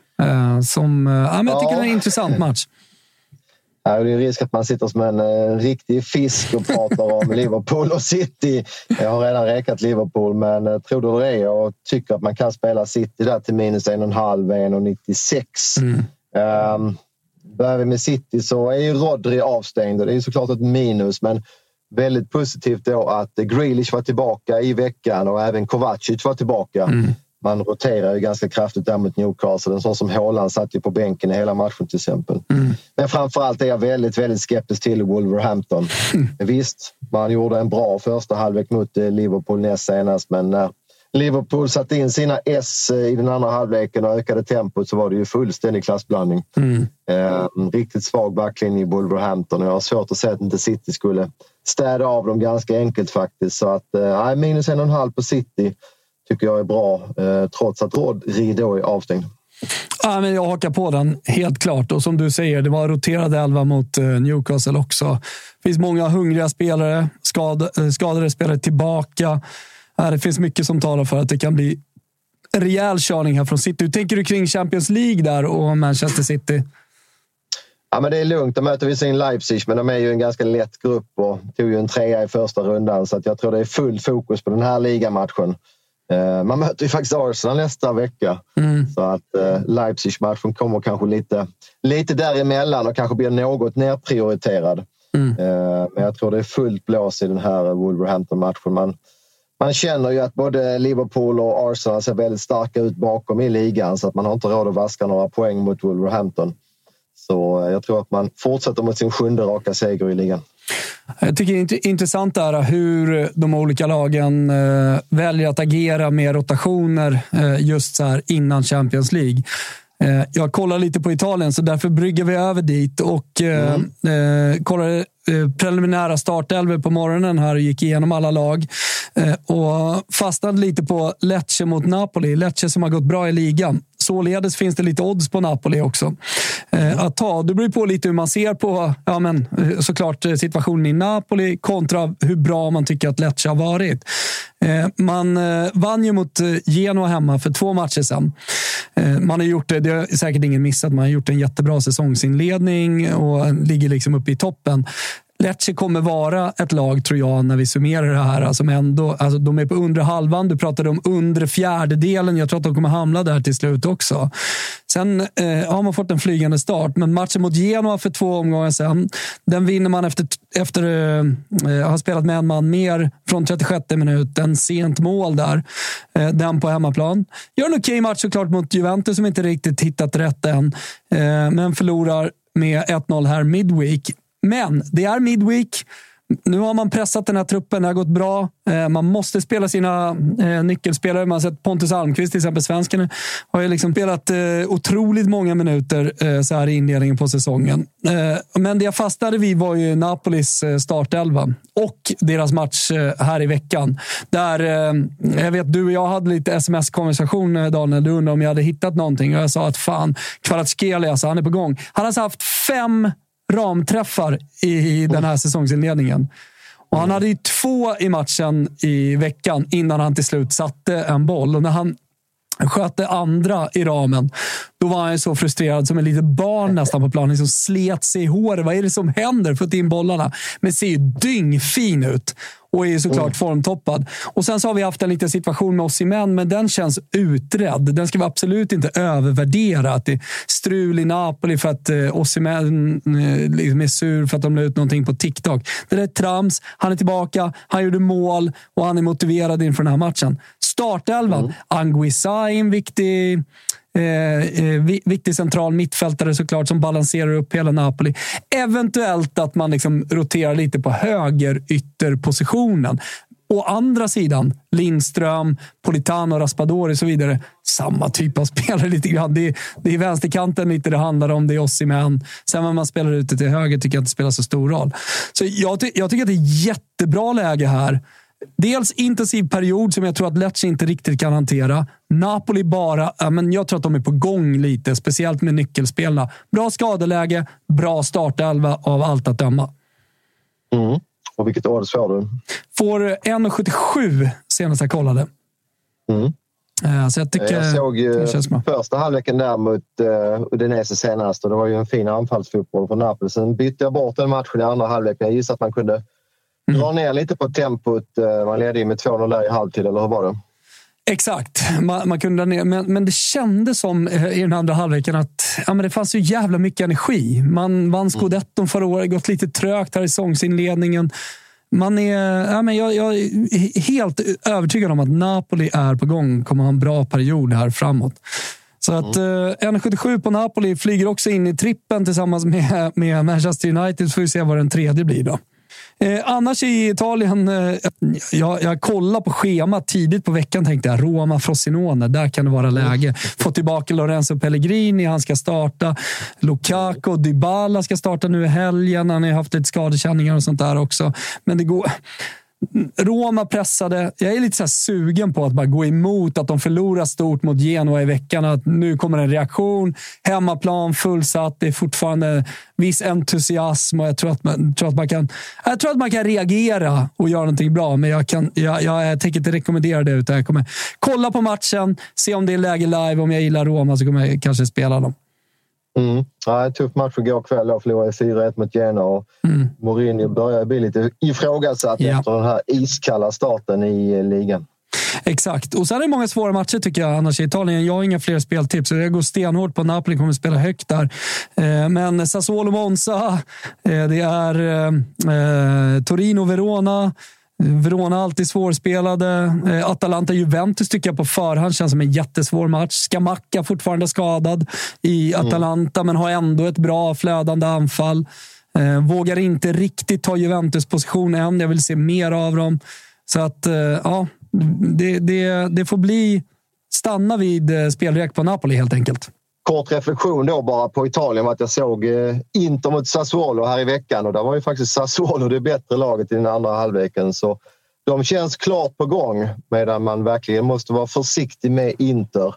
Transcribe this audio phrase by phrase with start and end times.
[0.64, 1.80] Som, ja, men jag tycker ja.
[1.80, 2.66] det är en intressant match.
[3.84, 7.32] Ja, det är risk att man sitter som en eh, riktig fisk och pratar om
[7.34, 8.64] Liverpool och City.
[9.00, 11.36] Jag har redan räknat Liverpool, men eh, tror du det?
[11.36, 15.44] Jag tycker att man kan spela City där till minus 1,5, 1,96.
[15.80, 16.74] Mm.
[16.74, 16.98] Um,
[17.42, 21.22] börjar vi med City så är ju Rodri avstängd och det är såklart ett minus,
[21.22, 21.42] men
[21.90, 26.84] väldigt positivt då att Grealish var tillbaka i veckan och även Kovacic var tillbaka.
[26.84, 29.74] Mm man roterar ju ganska kraftigt där mot Newcastle.
[29.74, 32.40] En sån som Haaland satt ju på bänken i hela matchen till exempel.
[32.50, 32.74] Mm.
[32.96, 35.88] Men framförallt är jag väldigt, väldigt skeptisk till Wolverhampton.
[36.14, 36.28] Mm.
[36.38, 40.70] Visst, man gjorde en bra första halvlek mot eh, Liverpool näst senast, men när
[41.12, 45.10] Liverpool satte in sina S eh, i den andra halvleken och ökade tempot så var
[45.10, 46.44] det ju fullständig klassblandning.
[46.56, 46.86] Mm.
[47.10, 50.92] Eh, riktigt svag backlinje i Wolverhampton och jag har svårt att säga att inte City
[50.92, 51.30] skulle
[51.66, 53.56] städa av dem ganska enkelt faktiskt.
[53.56, 55.74] Så att, eh, minus en och en halv på City
[56.32, 59.24] tycker jag är bra, eh, trots att Rodri då är avstängd.
[60.02, 61.92] Ja, men jag hakar på den, helt klart.
[61.92, 65.04] Och som du säger, det var roterade elva mot eh, Newcastle också.
[65.62, 69.40] Det finns många hungriga spelare, skad, eh, skadade spelare tillbaka.
[69.96, 71.78] Det finns mycket som talar för att det kan bli
[72.52, 73.84] en rejäl körning här från City.
[73.84, 76.62] Hur tänker du kring Champions League där och Manchester City?
[77.90, 78.56] Ja, men det är lugnt.
[78.56, 81.78] De möter visserligen Leipzig, men de är ju en ganska lätt grupp och tog ju
[81.78, 83.06] en trea i första rundan.
[83.06, 85.54] Så att jag tror det är full fokus på den här ligamatchen.
[86.12, 88.40] Eh, man möter ju faktiskt Arsenal nästa vecka.
[88.56, 88.86] Mm.
[88.86, 91.46] Så att eh, Leipzig-matchen kommer kanske lite,
[91.82, 94.84] lite däremellan och kanske blir något nerprioriterad.
[95.16, 95.30] Mm.
[95.38, 98.72] Eh, men jag tror det är fullt blås i den här Wolverhampton-matchen.
[98.72, 98.96] Man,
[99.60, 103.98] man känner ju att både Liverpool och Arsenal ser väldigt starka ut bakom i ligan
[103.98, 106.54] så att man har inte råd att vaska några poäng mot Wolverhampton.
[107.26, 110.40] Så jag tror att man fortsätter mot sin sjunde raka seger i ligan.
[111.20, 116.34] Jag tycker det är intressant är hur de olika lagen eh, väljer att agera med
[116.34, 119.42] rotationer eh, just så här innan Champions League.
[120.04, 123.82] Eh, jag kollar lite på Italien, så därför brygger vi över dit och mm.
[123.82, 125.04] eh, kollar
[125.58, 128.66] preliminära startelvor på morgonen här och gick igenom alla lag.
[129.46, 132.36] och fastnade lite på Lecce mot Napoli.
[132.36, 133.82] Lecce som har gått bra i ligan.
[134.02, 136.14] Således finns det lite odds på Napoli också
[136.70, 137.42] eh, att ta.
[137.42, 140.92] Det beror på lite hur man ser på ja, men, eh, såklart eh, situationen i
[140.92, 144.04] Napoli kontra hur bra man tycker att Lecce har varit.
[144.62, 148.32] Eh, man eh, vann ju mot eh, Genoa hemma för två matcher sedan.
[149.20, 153.14] Man har gjort det, det har säkert ingen missat, man har gjort en jättebra säsongsinledning
[153.14, 154.86] och ligger liksom uppe i toppen.
[155.42, 159.12] Lecce kommer vara ett lag, tror jag, när vi summerar det här, alltså, som ändå,
[159.12, 160.48] alltså de är på undre halvan.
[160.48, 162.36] Du pratade om undre fjärdedelen.
[162.36, 164.30] Jag tror att de kommer hamna där till slut också.
[164.92, 168.70] Sen eh, har man fått en flygande start, men matchen mot Genoa för två omgångar
[168.70, 169.08] sen,
[169.46, 171.24] den vinner man efter, efter eh,
[171.78, 175.62] eh ha spelat med en man mer från 36 minuten, sent mål där.
[176.14, 177.24] Eh, den på hemmaplan.
[177.56, 180.72] Gör en okej okay match såklart mot Juventus som inte riktigt hittat rätt än,
[181.10, 184.10] eh, men förlorar med 1-0 här midweek.
[184.42, 185.84] Men det är midweek.
[186.44, 188.48] Nu har man pressat den här truppen, det har gått bra.
[188.70, 191.26] Eh, man måste spela sina eh, nyckelspelare.
[191.26, 193.08] Man har sett Pontus Almqvist, till exempel, svensken,
[193.50, 194.36] har ju liksom spelat eh,
[194.68, 197.86] otroligt många minuter så här i inledningen på säsongen.
[198.54, 201.42] Men det jag fastnade vid var ju Napolis startelva
[201.80, 203.98] och deras match här i veckan.
[204.30, 204.60] Där
[205.38, 208.04] jag vet du och jag hade lite sms-konversation, Daniel.
[208.04, 211.38] Du undrade om jag hade hittat någonting och jag sa att fan, Kvaratskhelia, alltså, han
[211.38, 211.78] är på gång.
[211.92, 213.10] Han har alltså haft fem
[213.52, 216.28] ramträffar i den här säsongsinledningen.
[216.90, 221.26] Och han hade ju två i matchen i veckan innan han till slut satte en
[221.26, 221.56] boll.
[221.56, 221.96] Och när han
[222.58, 224.30] sköt det andra i ramen,
[224.80, 227.28] då var han så frustrerad som ett litet barn nästan på planen.
[227.28, 228.64] Liksom slet sig i håret.
[228.64, 229.54] Vad är det som händer?
[229.54, 230.32] Fått in bollarna.
[230.60, 232.34] Men ser ju dyngfin ut
[232.72, 233.34] och är såklart mm.
[233.34, 234.08] formtoppad.
[234.24, 237.94] Och Sen så har vi haft en liten situation med Osimhen, men den känns utredd.
[237.94, 239.94] Den ska vi absolut inte övervärdera.
[239.94, 244.36] Att det är strul i Napoli för att eh, Osimhen eh, liksom är sur för
[244.36, 245.68] att de la ut någonting på TikTok.
[245.88, 246.62] Det där är trams.
[246.64, 250.38] Han är tillbaka, han gjorde mål och han är motiverad inför den här matchen.
[250.64, 251.40] Startelvan.
[251.40, 251.52] Mm.
[251.68, 253.42] Anguissa är en viktig
[253.98, 258.14] Eh, eh viktig central mittfältare såklart som balanserar upp hela Napoli.
[258.56, 263.00] Eventuellt att man liksom roterar lite på höger ytterpositionen.
[263.52, 267.40] Å andra sidan, Lindström, Politano, Raspadori och så vidare.
[267.66, 269.34] Samma typ av spelare lite grann.
[269.34, 271.46] Det är, det är vänsterkanten lite det handlar om.
[271.46, 272.24] Det är Osimhen.
[272.50, 274.94] Sen när man spelar ute till höger tycker jag inte spelar så stor roll.
[275.32, 278.00] Så jag, ty jag tycker att det är jättebra läge här.
[278.56, 281.86] Dels intensiv period som jag tror att Lecce inte riktigt kan hantera.
[282.10, 286.30] Napoli bara, ja, men jag tror att de är på gång lite, speciellt med nyckelspelarna.
[286.52, 289.70] Bra skadeläge, bra startelva av allt att döma.
[290.72, 291.00] Mm.
[291.36, 292.28] Och vilket odds får du?
[292.78, 295.26] Får 1,77 senast jag kollade.
[296.08, 296.32] Mm.
[296.84, 298.26] Eh, så jag, tycker, jag såg ju
[298.66, 302.98] första halvleken där mot uh, Udinese senast och det var ju en fin anfallsfotboll från
[302.98, 303.30] Napoli.
[303.30, 305.16] Sen bytte jag bort den matchen i andra halvlek.
[305.20, 306.02] Jag gissar att man kunde
[306.70, 306.80] mm.
[306.80, 308.04] dra ner lite på tempot.
[308.18, 310.36] Uh, man ledde ju med 2-0 där i halvtid, eller hur var det?
[311.10, 312.64] Exakt, man, man kunde ner.
[312.64, 316.18] Men, men det kändes som i den andra halvleken att ja, men det fanns så
[316.18, 317.42] jävla mycket energi.
[317.42, 321.10] Man vann scudetton förra året, gått lite trögt här i säsongsinledningen.
[321.72, 326.44] Man är, ja, men jag, jag, är helt övertygad om att Napoli är på gång.
[326.44, 328.14] kommer ha en bra period här framåt.
[328.78, 329.46] Så att mm.
[329.46, 334.08] eh, 1,77 på Napoli flyger också in i trippen tillsammans med, med Manchester United.
[334.08, 335.38] Så får vi se vad den tredje blir då.
[336.02, 337.74] Eh, annars i Italien, eh,
[338.32, 342.50] jag, jag kollade på schemat tidigt på veckan tänkte jag Roma, Frosinone, där kan det
[342.50, 343.14] vara läge.
[343.38, 345.96] Få tillbaka Lorenzo Pellegrini, han ska starta.
[346.40, 349.10] Lukaku Dybala ska starta nu i helgen.
[349.10, 351.12] Han har haft lite skadekänningar och sånt där också.
[351.44, 351.86] Men det går...
[352.98, 354.12] Roma pressade.
[354.18, 357.60] Jag är lite så sugen på att bara gå emot att de förlorar stort mot
[357.60, 358.44] Genoa i veckan.
[358.44, 359.94] Att nu kommer en reaktion.
[360.22, 361.56] Hemmaplan fullsatt.
[361.60, 362.44] Det är fortfarande
[362.76, 365.28] viss entusiasm och jag tror att man, tror att man, kan,
[365.64, 367.96] jag tror att man kan reagera och göra någonting bra.
[367.96, 370.12] Men jag, kan, jag, jag, jag tänker inte rekommendera det.
[370.12, 370.64] Utan jag kommer
[370.98, 373.22] kolla på matchen, se om det är läge live.
[373.22, 375.14] Om jag gillar Roma så kommer jag kanske spela dem.
[375.98, 376.24] Mm.
[376.46, 377.68] Ja, tuff match igår kväll.
[377.68, 379.24] Jag förlorade 4-1 mot Genoa.
[379.44, 379.68] Mm.
[379.78, 382.18] Mourinho börjar bli lite ifrågasatt ja.
[382.18, 384.66] efter den här iskalla starten i ligan.
[385.24, 385.74] Exakt.
[385.74, 387.86] Och sen är det många svåra matcher tycker jag annars i Italien.
[387.86, 388.90] Jag har inga fler speltips.
[388.90, 391.02] Jag går stenhårt på Napoli, kommer att spela högt där.
[391.56, 393.38] Eh, men Sassuolo-Monza,
[393.84, 394.92] eh, det är eh,
[396.02, 397.12] Torino-Verona.
[397.62, 399.26] Verona alltid svårspelade.
[399.66, 402.92] Eh, Atalanta-Juventus tycker jag på förhand känns som en jättesvår match.
[402.92, 404.70] Skamacka fortfarande skadad
[405.02, 405.46] i mm.
[405.46, 406.06] Atalanta, mm.
[406.06, 408.26] men har ändå ett bra flödande anfall.
[408.78, 411.60] Eh, vågar inte riktigt ta Juventus position än.
[411.60, 412.80] Jag vill se mer av dem.
[413.24, 414.26] Så att, eh, ja,
[414.96, 416.42] det, det, det får bli
[416.94, 419.30] stanna vid spelrek på Napoli helt enkelt
[419.62, 423.80] kort reflektion då bara på Italien var att jag såg eh, Inter mot Sassuolo här
[423.80, 427.32] i veckan och där var ju faktiskt Sassuolo det bättre laget i den andra halvleken.
[427.32, 427.58] Så
[428.06, 432.54] de känns klart på gång medan man verkligen måste vara försiktig med Inter.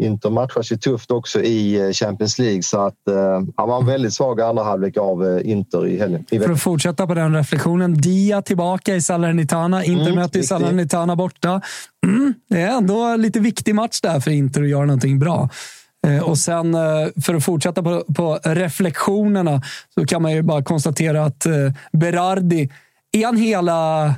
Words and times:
Inter 0.00 0.30
matchas 0.30 0.72
ju 0.72 0.76
tufft 0.76 1.10
också 1.10 1.40
i 1.40 1.80
eh, 1.80 1.92
Champions 1.92 2.38
League 2.38 2.62
så 2.62 2.80
att 2.80 3.08
eh, 3.08 3.42
han 3.56 3.68
var 3.68 3.80
en 3.80 3.86
väldigt 3.86 4.14
svag 4.14 4.40
andra 4.40 4.62
halvlek 4.62 4.96
av 4.96 5.40
Inter 5.44 5.86
i 5.86 5.98
helgen. 5.98 6.24
I 6.30 6.38
För 6.38 6.50
att 6.50 6.60
fortsätta 6.60 7.06
på 7.06 7.14
den 7.14 7.34
reflektionen. 7.34 7.94
Dia 7.94 8.42
tillbaka 8.42 8.94
i 8.94 9.00
Salernitana. 9.00 9.84
Inter 9.84 10.06
mm, 10.06 10.14
möter 10.14 10.42
Salernitana 10.42 11.16
borta. 11.16 11.60
Mm, 12.06 12.34
det 12.48 12.60
är 12.60 12.68
ändå 12.68 13.16
lite 13.16 13.40
viktig 13.40 13.74
match 13.74 14.00
där 14.00 14.20
för 14.20 14.30
Inter 14.30 14.62
att 14.62 14.68
göra 14.68 14.84
någonting 14.84 15.18
bra. 15.18 15.48
Eh, 16.08 16.22
och 16.22 16.38
sen 16.38 16.74
eh, 16.74 16.80
för 17.24 17.34
att 17.34 17.44
fortsätta 17.44 17.82
på, 17.82 18.04
på, 18.14 18.38
reflektionerna 18.42 19.62
så 19.94 20.06
kan 20.06 20.22
man 20.22 20.32
ju 20.32 20.42
bara 20.42 20.62
konstatera 20.62 21.24
att 21.24 21.46
eh, 21.46 21.52
Berardi 21.92 22.68
är 23.12 23.26
han 23.26 23.36
hela 23.36 24.14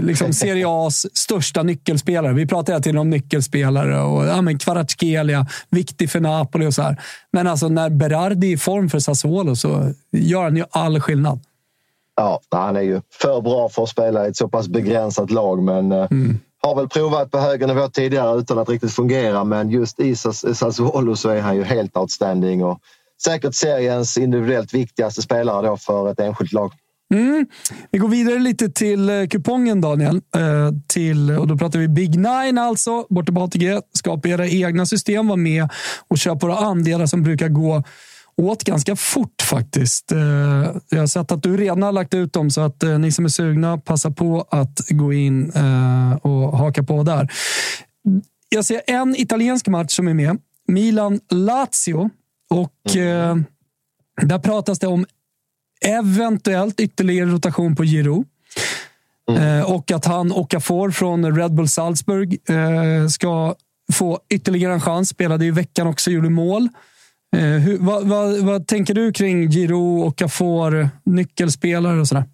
liksom 0.00 0.32
Serie 0.32 0.66
A's 0.66 1.06
största 1.14 1.62
nyckelspelare? 1.62 2.32
Vi 2.32 2.46
pratar 2.46 2.72
hela 2.72 2.82
tiden 2.82 2.98
om 2.98 3.10
nyckelspelare 3.10 4.00
och 4.00 4.26
ja, 4.26 4.42
men 4.42 4.58
Kvaratskhelia, 4.58 5.46
viktig 5.70 6.10
för 6.10 6.20
Napoli 6.20 6.66
och 6.66 6.74
så 6.74 6.82
här. 6.82 7.00
Men 7.32 7.46
alltså 7.46 7.68
när 7.68 7.90
Berardi 7.90 8.46
är 8.46 8.54
i 8.54 8.56
form 8.56 8.90
för 8.90 8.98
Sassuolo 8.98 9.56
så 9.56 9.92
gör 10.12 10.42
han 10.42 10.56
ju 10.56 10.64
all 10.70 11.00
skillnad. 11.00 11.40
Ja, 12.16 12.40
han 12.50 12.76
är 12.76 12.80
ju 12.80 13.00
för 13.12 13.40
bra 13.40 13.68
för 13.68 13.82
att 13.82 13.88
spela 13.88 14.26
i 14.26 14.28
ett 14.28 14.36
så 14.36 14.48
pass 14.48 14.68
begränsat 14.68 15.30
lag, 15.30 15.62
men 15.62 15.92
mm 15.92 16.38
har 16.62 16.74
väl 16.74 16.88
provat 16.88 17.30
på 17.30 17.38
högre 17.38 17.66
nivå 17.66 17.88
tidigare 17.88 18.38
utan 18.38 18.58
att 18.58 18.68
riktigt 18.68 18.92
fungera 18.92 19.44
men 19.44 19.70
just 19.70 20.00
i 20.00 20.16
Sassuolo 20.16 21.16
så 21.16 21.28
är 21.28 21.40
han 21.40 21.56
ju 21.56 21.62
helt 21.62 21.96
outstanding 21.96 22.64
och 22.64 22.80
säkert 23.24 23.54
seriens 23.54 24.16
individuellt 24.16 24.74
viktigaste 24.74 25.22
spelare 25.22 25.66
då 25.66 25.76
för 25.76 26.10
ett 26.10 26.20
enskilt 26.20 26.52
lag. 26.52 26.72
Mm. 27.14 27.46
Vi 27.90 27.98
går 27.98 28.08
vidare 28.08 28.38
lite 28.38 28.68
till 28.68 29.10
eh, 29.10 29.26
kupongen 29.26 29.80
Daniel. 29.80 30.16
Eh, 30.36 30.70
till, 30.86 31.30
och 31.30 31.46
då 31.46 31.56
pratar 31.58 31.78
vi 31.78 31.88
Big 31.88 32.16
Nine 32.16 32.58
alltså. 32.58 33.06
Borta 33.08 33.32
på 33.32 33.40
ATG. 33.40 33.80
Skapa 33.92 34.28
era 34.28 34.46
egna 34.46 34.86
system. 34.86 35.28
Var 35.28 35.36
med 35.36 35.68
och 36.08 36.18
köp 36.18 36.42
våra 36.42 36.56
andelar 36.56 37.06
som 37.06 37.22
brukar 37.22 37.48
gå 37.48 37.82
åt 38.36 38.64
ganska 38.64 38.96
fort 38.96 39.42
faktiskt. 39.42 40.12
Eh, 40.12 40.18
jag 40.88 40.98
har 40.98 41.06
sett 41.06 41.32
att 41.32 41.42
du 41.42 41.56
redan 41.56 41.82
har 41.82 41.92
lagt 41.92 42.14
ut 42.14 42.32
dem 42.32 42.50
så 42.50 42.60
att 42.60 42.82
eh, 42.82 42.98
ni 42.98 43.12
som 43.12 43.24
är 43.24 43.28
sugna, 43.28 43.78
passa 43.78 44.10
på 44.10 44.46
att 44.50 44.88
gå 44.88 45.12
in 45.12 45.52
eh, 45.52 46.12
och 46.12 46.58
haka 46.58 46.82
på 46.82 47.02
där. 47.02 47.32
Jag 48.48 48.64
ser 48.64 48.82
en 48.86 49.16
italiensk 49.16 49.66
match 49.66 49.96
som 49.96 50.08
är 50.08 50.14
med. 50.14 50.38
Milan-Lazio. 50.68 52.10
Och 52.50 52.96
mm. 52.96 53.44
där 54.22 54.38
pratas 54.38 54.78
det 54.78 54.86
om 54.86 55.06
eventuellt 55.84 56.80
ytterligare 56.80 57.30
rotation 57.30 57.76
på 57.76 57.84
Giro. 57.84 58.24
Mm. 59.30 59.64
Och 59.64 59.90
att 59.90 60.04
han 60.04 60.32
Okafor 60.32 60.90
från 60.90 61.36
Red 61.36 61.54
Bull 61.54 61.68
Salzburg 61.68 62.38
ska 63.10 63.54
få 63.92 64.20
ytterligare 64.28 64.72
en 64.72 64.80
chans. 64.80 65.08
Spelade 65.08 65.44
i 65.44 65.50
veckan 65.50 65.86
också, 65.86 66.10
gjorde 66.10 66.30
mål. 66.30 66.68
Eh, 67.36 67.40
hur, 67.42 67.78
vad, 67.78 68.08
vad, 68.08 68.38
vad, 68.38 68.66
tänker 68.66 68.94
du 68.94 69.12
kring 69.12 69.50
Giro 69.50 70.02
och 70.02 70.16
Cafor, 70.16 70.88
nyckelspelare 71.04 72.00
och 72.00 72.08
sådär? 72.08 72.24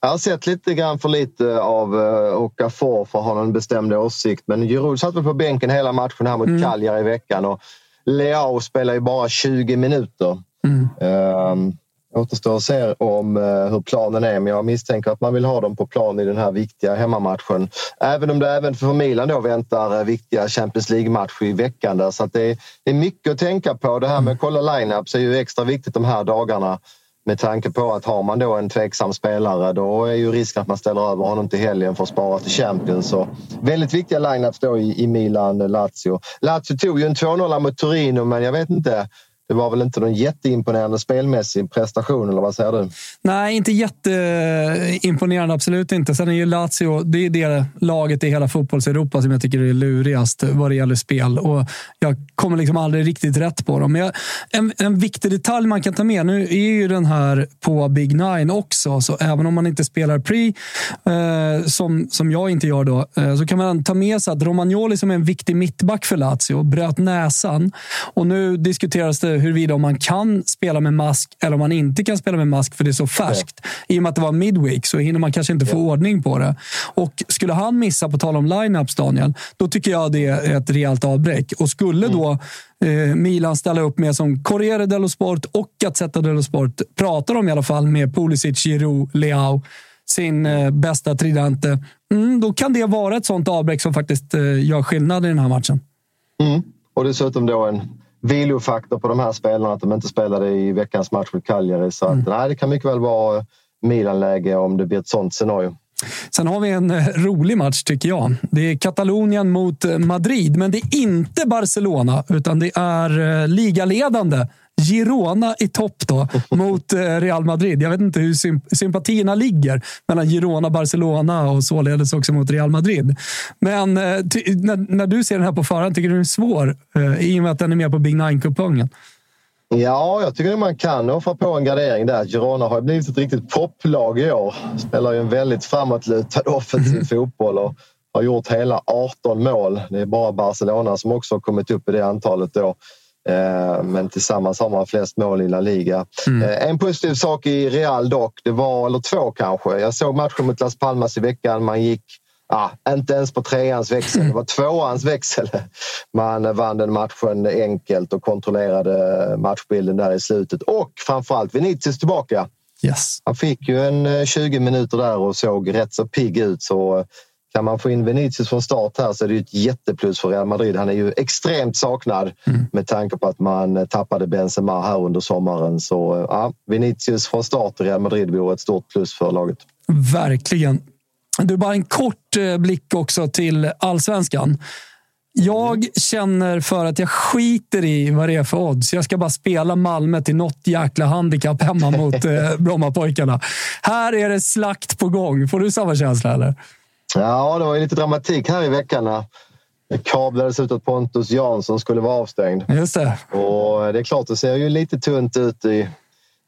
Jag 0.00 0.08
har 0.08 0.18
sett 0.18 0.46
lite 0.46 0.74
grann 0.74 0.98
för 0.98 1.08
lite 1.08 1.60
av 1.60 1.94
uh, 1.94 2.34
Okafor 2.34 3.04
för 3.04 3.18
att 3.18 3.24
ha 3.24 3.34
någon 3.34 3.52
bestämd 3.52 3.92
åsikt. 3.92 4.42
Men 4.46 4.62
Giroud 4.62 5.00
satt 5.00 5.14
väl 5.14 5.24
på 5.24 5.34
bänken 5.34 5.70
hela 5.70 5.92
matchen 5.92 6.26
här 6.26 6.36
mot 6.36 6.48
mm. 6.48 6.62
Cagliari 6.62 7.00
i 7.00 7.02
veckan 7.02 7.44
och 7.44 7.60
Leao 8.04 8.60
spelar 8.60 8.94
ju 8.94 9.00
bara 9.00 9.28
20 9.28 9.76
minuter. 9.76 10.42
Mm. 10.66 10.88
Uh, 11.02 11.74
Återstår 12.14 12.56
att 12.56 12.62
se 12.62 12.94
om 12.98 13.36
eh, 13.36 13.42
hur 13.42 13.80
planen 13.80 14.24
är, 14.24 14.40
men 14.40 14.52
jag 14.52 14.64
misstänker 14.64 15.10
att 15.10 15.20
man 15.20 15.34
vill 15.34 15.44
ha 15.44 15.60
dem 15.60 15.76
på 15.76 15.86
plan 15.86 16.20
i 16.20 16.24
den 16.24 16.36
här 16.36 16.52
viktiga 16.52 16.94
hemmamatchen. 16.94 17.68
Även 18.00 18.30
om 18.30 18.38
det 18.38 18.50
även 18.50 18.74
för 18.74 18.92
Milan 18.92 19.28
då 19.28 19.40
väntar 19.40 19.98
eh, 19.98 20.04
viktiga 20.04 20.48
Champions 20.48 20.90
League-matcher 20.90 21.42
i 21.42 21.52
veckan. 21.52 21.96
Där, 21.96 22.10
så 22.10 22.24
att 22.24 22.32
det, 22.32 22.58
är, 22.84 22.92
mycket 22.92 23.32
att 23.32 23.38
tänka 23.38 23.74
på. 23.74 23.98
Det 23.98 24.08
här 24.08 24.20
med 24.20 24.32
att 24.32 24.40
kolla 24.40 24.78
lineups 24.78 25.14
är 25.14 25.18
ju 25.18 25.36
extra 25.36 25.64
viktigt 25.64 25.94
de 25.94 26.04
här 26.04 26.24
dagarna 26.24 26.78
med 27.26 27.38
tanke 27.38 27.70
på 27.70 27.92
att 27.92 28.04
har 28.04 28.22
man 28.22 28.38
då 28.38 28.54
en 28.54 28.68
tveksam 28.68 29.12
spelare 29.12 29.72
då 29.72 30.04
är 30.04 30.14
ju 30.14 30.32
risken 30.32 30.62
att 30.62 30.68
man 30.68 30.76
ställer 30.76 31.12
över 31.12 31.24
honom 31.24 31.48
till 31.48 31.58
helgen 31.58 31.96
för 31.96 32.02
att 32.02 32.08
spara 32.08 32.38
till 32.38 32.50
Champions. 32.50 33.08
Så 33.08 33.28
väldigt 33.60 33.94
viktiga 33.94 34.18
lineups 34.18 34.58
då 34.58 34.78
i, 34.78 35.02
i 35.02 35.06
Milan-Lazio. 35.06 36.20
Lazio 36.40 36.76
tog 36.80 37.00
ju 37.00 37.06
en 37.06 37.14
2-0 37.14 37.60
mot 37.60 37.78
Torino 37.78 38.24
men 38.24 38.42
jag 38.42 38.52
vet 38.52 38.70
inte 38.70 39.08
det 39.48 39.54
var 39.54 39.70
väl 39.70 39.82
inte 39.82 40.00
någon 40.00 40.14
jätteimponerande 40.14 40.98
spelmässig 40.98 41.70
prestation, 41.70 42.28
eller 42.28 42.40
vad 42.40 42.54
säger 42.54 42.72
du? 42.72 42.88
Nej, 43.22 43.56
inte 43.56 43.72
jätteimponerande. 43.72 45.54
Absolut 45.54 45.92
inte. 45.92 46.14
Sen 46.14 46.28
är 46.28 46.32
ju 46.32 46.46
Lazio 46.46 47.02
det 47.02 47.26
är 47.26 47.30
det 47.30 47.64
laget 47.80 48.24
i 48.24 48.28
hela 48.28 48.48
fotbolls-Europa 48.48 49.22
som 49.22 49.30
jag 49.30 49.42
tycker 49.42 49.58
är 49.58 49.72
lurigast 49.72 50.42
vad 50.42 50.70
det 50.70 50.74
gäller 50.74 50.94
spel. 50.94 51.38
Och 51.38 51.64
jag 51.98 52.16
kommer 52.34 52.56
liksom 52.56 52.76
aldrig 52.76 53.06
riktigt 53.06 53.36
rätt 53.36 53.66
på 53.66 53.78
dem. 53.78 53.92
Men 53.92 54.02
jag, 54.02 54.12
en, 54.50 54.72
en 54.78 54.98
viktig 54.98 55.30
detalj 55.30 55.66
man 55.66 55.82
kan 55.82 55.94
ta 55.94 56.04
med, 56.04 56.26
nu 56.26 56.42
är 56.42 56.70
ju 56.70 56.88
den 56.88 57.06
här 57.06 57.48
på 57.60 57.88
Big 57.88 58.16
Nine 58.16 58.50
också, 58.50 59.00
så 59.00 59.16
även 59.20 59.46
om 59.46 59.54
man 59.54 59.66
inte 59.66 59.84
spelar 59.84 60.18
pre, 60.18 60.46
eh, 60.46 61.66
som, 61.66 62.08
som 62.10 62.30
jag 62.30 62.50
inte 62.50 62.66
gör 62.66 62.84
då, 62.84 63.06
eh, 63.16 63.36
så 63.36 63.46
kan 63.46 63.58
man 63.58 63.84
ta 63.84 63.94
med 63.94 64.22
sig 64.22 64.32
att 64.32 64.42
Romagnoli 64.42 64.96
som 64.96 65.10
är 65.10 65.14
en 65.14 65.24
viktig 65.24 65.56
mittback 65.56 66.04
för 66.04 66.16
Lazio 66.16 66.62
bröt 66.62 66.98
näsan. 66.98 67.72
Och 68.14 68.26
nu 68.26 68.56
diskuteras 68.56 69.20
det 69.20 69.33
huruvida 69.38 69.78
man 69.78 69.98
kan 69.98 70.44
spela 70.44 70.80
med 70.80 70.94
mask 70.94 71.36
eller 71.42 71.54
om 71.54 71.60
man 71.60 71.72
inte 71.72 72.04
kan 72.04 72.18
spela 72.18 72.36
med 72.36 72.48
mask 72.48 72.74
för 72.74 72.84
det 72.84 72.90
är 72.90 72.92
så 72.92 73.06
färskt. 73.06 73.60
Ja. 73.62 73.68
I 73.88 73.98
och 73.98 74.02
med 74.02 74.10
att 74.10 74.16
det 74.16 74.20
var 74.20 74.32
midweek 74.32 74.86
så 74.86 74.98
hinner 74.98 75.20
man 75.20 75.32
kanske 75.32 75.52
inte 75.52 75.66
få 75.66 75.76
ja. 75.76 75.80
ordning 75.80 76.22
på 76.22 76.38
det. 76.38 76.56
Och 76.94 77.22
skulle 77.28 77.52
han 77.52 77.78
missa, 77.78 78.08
på 78.08 78.18
tal 78.18 78.36
om 78.36 78.46
lineups 78.46 78.94
Daniel, 78.94 79.34
då 79.56 79.68
tycker 79.68 79.90
jag 79.90 80.12
det 80.12 80.26
är 80.26 80.56
ett 80.56 80.70
rejält 80.70 81.04
avbräck. 81.04 81.52
Och 81.58 81.68
skulle 81.68 82.06
mm. 82.06 82.18
då 82.18 82.38
eh, 82.84 83.14
Milan 83.14 83.56
ställa 83.56 83.80
upp 83.80 83.98
med 83.98 84.16
som 84.16 84.42
Corriere 84.42 84.86
dello 84.86 85.08
Sport 85.08 85.44
och 85.52 85.68
Gazzetta 85.80 86.20
dello 86.20 86.42
Sport 86.42 86.80
pratar 86.94 87.34
om 87.34 87.48
i 87.48 87.52
alla 87.52 87.62
fall 87.62 87.86
med 87.86 88.14
Pulisic, 88.14 88.62
Giroud, 88.62 89.10
Leao 89.12 89.62
sin 90.06 90.46
eh, 90.46 90.70
bästa 90.70 91.14
tridente. 91.14 91.78
Mm, 92.12 92.40
då 92.40 92.52
kan 92.52 92.72
det 92.72 92.86
vara 92.86 93.16
ett 93.16 93.26
sånt 93.26 93.48
avbräck 93.48 93.80
som 93.80 93.94
faktiskt 93.94 94.34
eh, 94.34 94.64
gör 94.64 94.82
skillnad 94.82 95.24
i 95.24 95.28
den 95.28 95.38
här 95.38 95.48
matchen. 95.48 95.80
Mm. 96.42 96.62
Och 96.94 97.04
dessutom 97.04 97.46
då 97.46 97.66
en 97.66 97.80
vilofaktor 98.24 98.98
på 98.98 99.08
de 99.08 99.18
här 99.18 99.32
spelarna 99.32 99.74
att 99.74 99.80
de 99.80 99.92
inte 99.92 100.08
spelade 100.08 100.50
i 100.50 100.72
veckans 100.72 101.12
match 101.12 101.28
mot 101.32 101.44
Cagliari. 101.44 101.92
Så 101.92 102.04
att, 102.04 102.12
mm. 102.12 102.24
nej, 102.28 102.48
det 102.48 102.56
kan 102.56 102.70
mycket 102.70 102.90
väl 102.90 103.00
vara 103.00 103.46
Milan-läge 103.82 104.56
om 104.56 104.76
det 104.76 104.86
blir 104.86 104.98
ett 104.98 105.08
sånt 105.08 105.34
scenario. 105.34 105.76
Sen 106.30 106.46
har 106.46 106.60
vi 106.60 106.70
en 106.70 106.90
eh, 106.90 107.06
rolig 107.06 107.58
match 107.58 107.82
tycker 107.82 108.08
jag. 108.08 108.34
Det 108.50 108.60
är 108.60 108.76
Katalonien 108.76 109.50
mot 109.50 109.84
eh, 109.84 109.98
Madrid, 109.98 110.56
men 110.56 110.70
det 110.70 110.78
är 110.78 110.96
inte 110.96 111.46
Barcelona 111.46 112.24
utan 112.28 112.58
det 112.58 112.70
är 112.74 113.42
eh, 113.42 113.48
ligaledande 113.48 114.46
Girona 114.82 115.54
i 115.58 115.68
topp 115.68 115.96
då 116.06 116.28
mot 116.56 116.92
eh, 116.92 116.98
Real 116.98 117.44
Madrid. 117.44 117.82
Jag 117.82 117.90
vet 117.90 118.00
inte 118.00 118.20
hur 118.20 118.34
sympatierna 118.74 119.34
ligger 119.34 119.82
mellan 120.08 120.28
Girona, 120.28 120.70
Barcelona 120.70 121.50
och 121.50 121.64
således 121.64 122.12
också 122.12 122.32
mot 122.32 122.50
Real 122.50 122.70
Madrid. 122.70 123.16
Men 123.58 123.96
eh, 123.96 124.02
när, 124.02 124.94
när, 124.94 125.06
du 125.06 125.24
ser 125.24 125.34
den 125.34 125.44
här 125.44 125.52
på 125.52 125.64
förhand, 125.64 125.94
tycker 125.94 126.08
du 126.08 126.14
den 126.14 126.20
är 126.20 126.24
svår? 126.24 126.76
Eh, 126.96 127.30
I 127.30 127.38
och 127.38 127.42
med 127.42 127.52
att 127.52 127.58
den 127.58 127.72
är 127.72 127.76
med 127.76 127.90
på 127.90 127.98
Big 127.98 128.16
Nine-kupongen. 128.16 128.88
Ja, 129.68 130.20
jag 130.22 130.36
tycker 130.36 130.56
man 130.56 130.76
kan 130.76 131.10
offra 131.10 131.34
på 131.34 131.52
en 131.52 131.64
gardering 131.64 132.06
där. 132.06 132.24
Girona 132.24 132.68
har 132.68 132.80
blivit 132.80 133.08
ett 133.08 133.18
riktigt 133.18 133.50
popplag 133.50 134.18
i 134.18 134.30
år. 134.30 134.54
Spelar 134.78 135.12
ju 135.12 135.20
en 135.20 135.28
väldigt 135.28 135.64
framåtlutad 135.64 136.40
offensiv 136.46 136.94
mm. 136.94 137.06
fotboll 137.06 137.58
och 137.58 137.74
har 138.12 138.22
gjort 138.22 138.48
hela 138.48 138.80
18 138.86 139.42
mål. 139.42 139.80
Det 139.90 140.00
är 140.00 140.06
bara 140.06 140.32
Barcelona 140.32 140.96
som 140.96 141.12
också 141.12 141.34
har 141.34 141.40
kommit 141.40 141.70
upp 141.70 141.88
i 141.88 141.92
det 141.92 142.06
antalet 142.06 142.54
då. 142.54 142.74
Eh, 143.28 143.82
men 143.82 144.08
tillsammans 144.08 144.60
har 144.60 144.70
man 144.70 144.86
flest 144.86 145.16
mål 145.16 145.42
i 145.42 145.48
La 145.48 145.60
Liga. 145.60 146.06
Mm. 146.26 146.42
Eh, 146.42 146.68
en 146.68 146.78
positiv 146.78 147.14
sak 147.14 147.46
i 147.46 147.70
Real 147.70 148.08
dock, 148.08 148.40
det 148.44 148.50
var, 148.50 148.86
eller 148.86 149.00
två 149.00 149.32
kanske. 149.32 149.78
Jag 149.78 149.94
såg 149.94 150.16
matchen 150.16 150.46
mot 150.46 150.60
Las 150.60 150.78
Palmas 150.78 151.16
i 151.16 151.20
veckan. 151.20 151.64
Man 151.64 151.82
gick 151.82 152.02
ah, 152.52 152.70
inte 152.88 153.14
ens 153.14 153.32
på 153.32 153.42
treans 153.42 153.92
växel, 153.92 154.26
det 154.28 154.34
var 154.34 154.44
tvåans 154.44 155.04
växel. 155.04 155.50
Man 156.14 156.56
vann 156.56 156.76
den 156.76 156.92
matchen 156.92 157.46
enkelt 157.46 158.12
och 158.12 158.22
kontrollerade 158.22 159.36
matchbilden 159.36 159.96
där 159.96 160.12
i 160.12 160.20
slutet. 160.20 160.62
Och 160.62 160.92
framförallt 161.06 161.54
Vinicius 161.54 161.98
tillbaka. 161.98 162.48
Yes. 162.82 163.18
Han 163.24 163.34
fick 163.34 163.68
ju 163.68 163.80
en 163.80 164.26
20 164.26 164.56
eh, 164.56 164.62
minuter 164.62 164.98
där 164.98 165.16
och 165.16 165.36
såg 165.36 165.74
rätt 165.74 165.94
så 165.94 166.06
pigg 166.06 166.38
ut. 166.38 166.62
Så 166.62 167.04
kan 167.54 167.64
man 167.64 167.78
få 167.78 167.90
in 167.90 168.04
Vinicius 168.04 168.48
från 168.48 168.62
start 168.62 168.98
här 168.98 169.12
så 169.12 169.24
är 169.24 169.28
det 169.28 169.36
ett 169.36 169.54
jätteplus 169.54 170.20
för 170.20 170.28
Real 170.28 170.46
Madrid. 170.46 170.76
Han 170.76 170.88
är 170.88 170.92
ju 170.92 171.12
extremt 171.16 171.76
saknad 171.76 172.32
mm. 172.46 172.66
med 172.72 172.86
tanke 172.86 173.16
på 173.16 173.26
att 173.26 173.38
man 173.38 173.86
tappade 173.88 174.26
Benzema 174.26 174.82
här 174.82 174.98
under 174.98 175.20
sommaren. 175.20 175.80
Så 175.80 176.26
ja, 176.28 176.52
Vinicius 176.66 177.26
från 177.28 177.44
start 177.44 177.80
i 177.80 177.84
Real 177.84 178.00
Madrid 178.00 178.30
vore 178.30 178.54
ett 178.54 178.60
stort 178.60 178.88
plus 178.88 179.14
för 179.14 179.32
laget. 179.32 179.58
Verkligen. 180.12 180.82
Du, 181.38 181.56
bara 181.56 181.74
en 181.74 181.84
kort 181.84 182.36
eh, 182.38 182.58
blick 182.58 182.94
också 182.94 183.28
till 183.28 183.70
allsvenskan. 183.78 184.58
Jag 185.32 185.86
känner 185.96 186.60
för 186.60 186.84
att 186.84 186.98
jag 186.98 187.08
skiter 187.08 187.84
i 187.84 188.10
vad 188.10 188.28
det 188.28 188.34
är 188.34 188.44
för 188.44 188.56
odds. 188.56 188.92
Jag 188.92 189.04
ska 189.04 189.18
bara 189.18 189.30
spela 189.30 189.76
Malmö 189.76 190.20
till 190.20 190.36
något 190.36 190.66
jäkla 190.66 191.06
handikapp 191.06 191.62
hemma 191.62 191.90
mot 191.90 192.14
eh, 192.24 192.56
Brommapojkarna. 192.58 193.40
Här 193.82 194.14
är 194.14 194.28
det 194.28 194.40
slakt 194.40 194.98
på 194.98 195.08
gång. 195.08 195.48
Får 195.48 195.60
du 195.60 195.70
samma 195.70 195.96
känsla 195.96 196.34
eller? 196.34 196.54
Ja, 197.14 197.58
det 197.58 197.64
var 197.64 197.74
ju 197.74 197.80
lite 197.80 197.94
dramatik 197.94 198.48
här 198.48 198.62
i 198.62 198.68
veckan 198.68 199.04
när 199.04 199.24
det 199.90 200.04
kablades 200.04 200.60
ut 200.60 200.72
att 200.72 200.84
Pontus 200.84 201.30
Jansson 201.30 201.80
skulle 201.80 202.00
vara 202.00 202.14
avstängd. 202.14 202.64
Just 202.68 202.94
det. 202.94 203.18
Och 203.38 203.92
det 203.92 203.98
är 203.98 204.04
klart, 204.04 204.26
det 204.26 204.36
ser 204.36 204.54
ju 204.54 204.68
lite 204.68 204.98
tunt 204.98 205.36
ut 205.36 205.64
i 205.64 205.88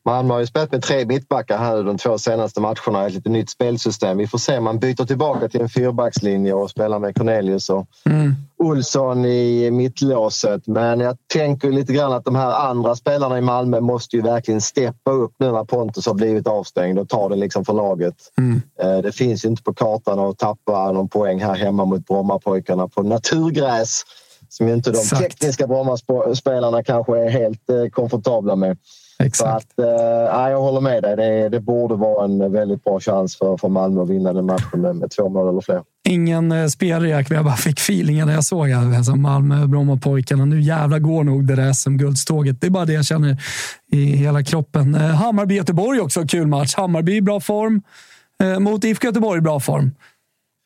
Malmö 0.07 0.35
har 0.35 0.41
ju 0.41 0.47
spelat 0.47 0.73
med 0.73 0.83
tre 0.83 1.07
mittbackar 1.07 1.59
här 1.59 1.83
de 1.83 1.99
två 1.99 2.19
senaste 2.19 2.61
matcherna. 2.61 3.07
Ett 3.07 3.13
lite 3.13 3.29
nytt 3.29 3.51
spelsystem. 3.51 4.19
Vi 4.19 4.27
får 4.27 4.39
se 4.39 4.61
man 4.61 4.79
byter 4.79 5.07
tillbaka 5.07 5.49
till 5.49 5.61
en 5.61 5.69
fyrbackslinje 5.69 6.53
och 6.53 6.71
spelar 6.71 6.99
med 6.99 7.17
Cornelius 7.17 7.71
och 7.71 7.87
mm. 8.05 8.35
Olsson 8.59 9.25
i 9.25 9.71
mittlåset. 9.71 10.67
Men 10.67 11.01
jag 11.01 11.17
tänker 11.33 11.73
lite 11.73 11.93
grann 11.93 12.13
att 12.13 12.25
de 12.25 12.35
här 12.35 12.69
andra 12.69 12.97
spelarna 12.97 13.39
i 13.39 13.41
Malmö 13.41 13.81
måste 13.81 14.17
ju 14.17 14.23
verkligen 14.23 14.61
steppa 14.61 15.11
upp 15.11 15.33
nu 15.39 15.53
när 15.53 15.65
Pontus 15.65 16.07
har 16.07 16.15
blivit 16.15 16.47
avstängd 16.47 16.99
och 16.99 17.09
ta 17.09 17.29
det 17.29 17.37
liksom 17.37 17.65
för 17.65 17.73
laget. 17.73 18.17
Mm. 18.39 18.63
Eh, 18.83 18.99
det 19.03 19.13
finns 19.13 19.45
ju 19.45 19.49
inte 19.49 19.63
på 19.63 19.75
kartan 19.75 20.19
att 20.19 20.39
tappa 20.39 20.93
någon 20.93 21.09
poäng 21.09 21.41
här 21.41 21.55
hemma 21.55 21.85
mot 21.85 22.07
Brommapojkarna 22.07 22.89
på 22.89 23.03
naturgräs 23.03 24.03
som 24.49 24.69
ju 24.69 24.75
inte 24.75 24.91
de 24.91 24.99
Exakt. 24.99 25.23
tekniska 25.23 25.67
Brommaspelarna 25.67 26.83
kanske 26.83 27.19
är 27.19 27.31
helt 27.31 27.71
eh, 27.71 27.89
komfortabla 27.91 28.57
med. 28.57 28.79
Exakt. 29.19 29.73
Så 29.77 29.83
att, 29.83 29.89
eh, 29.89 30.51
jag 30.51 30.61
håller 30.61 30.81
med 30.81 31.03
dig. 31.03 31.17
Det, 31.17 31.49
det, 31.49 31.61
borde 31.61 31.95
vara 31.95 32.25
en 32.25 32.53
väldigt 32.53 32.85
bra 32.85 33.01
chans 33.01 33.37
för, 33.37 33.57
för 33.57 33.69
Malmö 33.69 34.03
att 34.03 34.11
vinna 34.11 34.33
den 34.33 34.47
matchen 34.47 34.81
med, 34.81 34.97
med 34.97 35.11
två 35.11 35.29
mål 35.29 35.49
eller 35.49 35.61
fler. 35.61 35.83
Ingen 36.09 36.53
eh, 36.53 36.67
spelrek, 36.67 37.29
men 37.29 37.37
jag 37.37 37.45
bara 37.45 37.57
fick 37.57 37.81
feelingen 37.81 38.27
när 38.27 38.35
jag 38.35 38.45
såg 38.45 38.73
alltså 38.73 39.17
Malmö, 39.17 39.67
Brommapojkarna. 39.67 40.45
Nu 40.45 40.61
jävla 40.61 40.99
går 40.99 41.25
nog 41.25 41.47
det 41.47 41.55
där 41.55 41.73
SM-guldståget. 41.73 42.61
Det 42.61 42.67
är 42.67 42.71
bara 42.71 42.85
det 42.85 42.93
jag 42.93 43.05
känner 43.05 43.37
i 43.93 44.05
hela 44.05 44.43
kroppen. 44.43 44.95
Eh, 44.95 45.01
Hammarby-Göteborg 45.01 46.01
också, 46.01 46.27
kul 46.27 46.47
match. 46.47 46.75
Hammarby 46.75 47.17
i 47.17 47.23
bra 47.23 47.41
form 47.41 47.83
eh, 48.43 48.59
mot 48.59 48.85
IFK 48.85 49.07
Göteborg 49.07 49.39
i 49.39 49.43
bra 49.43 49.61
form. 49.61 49.91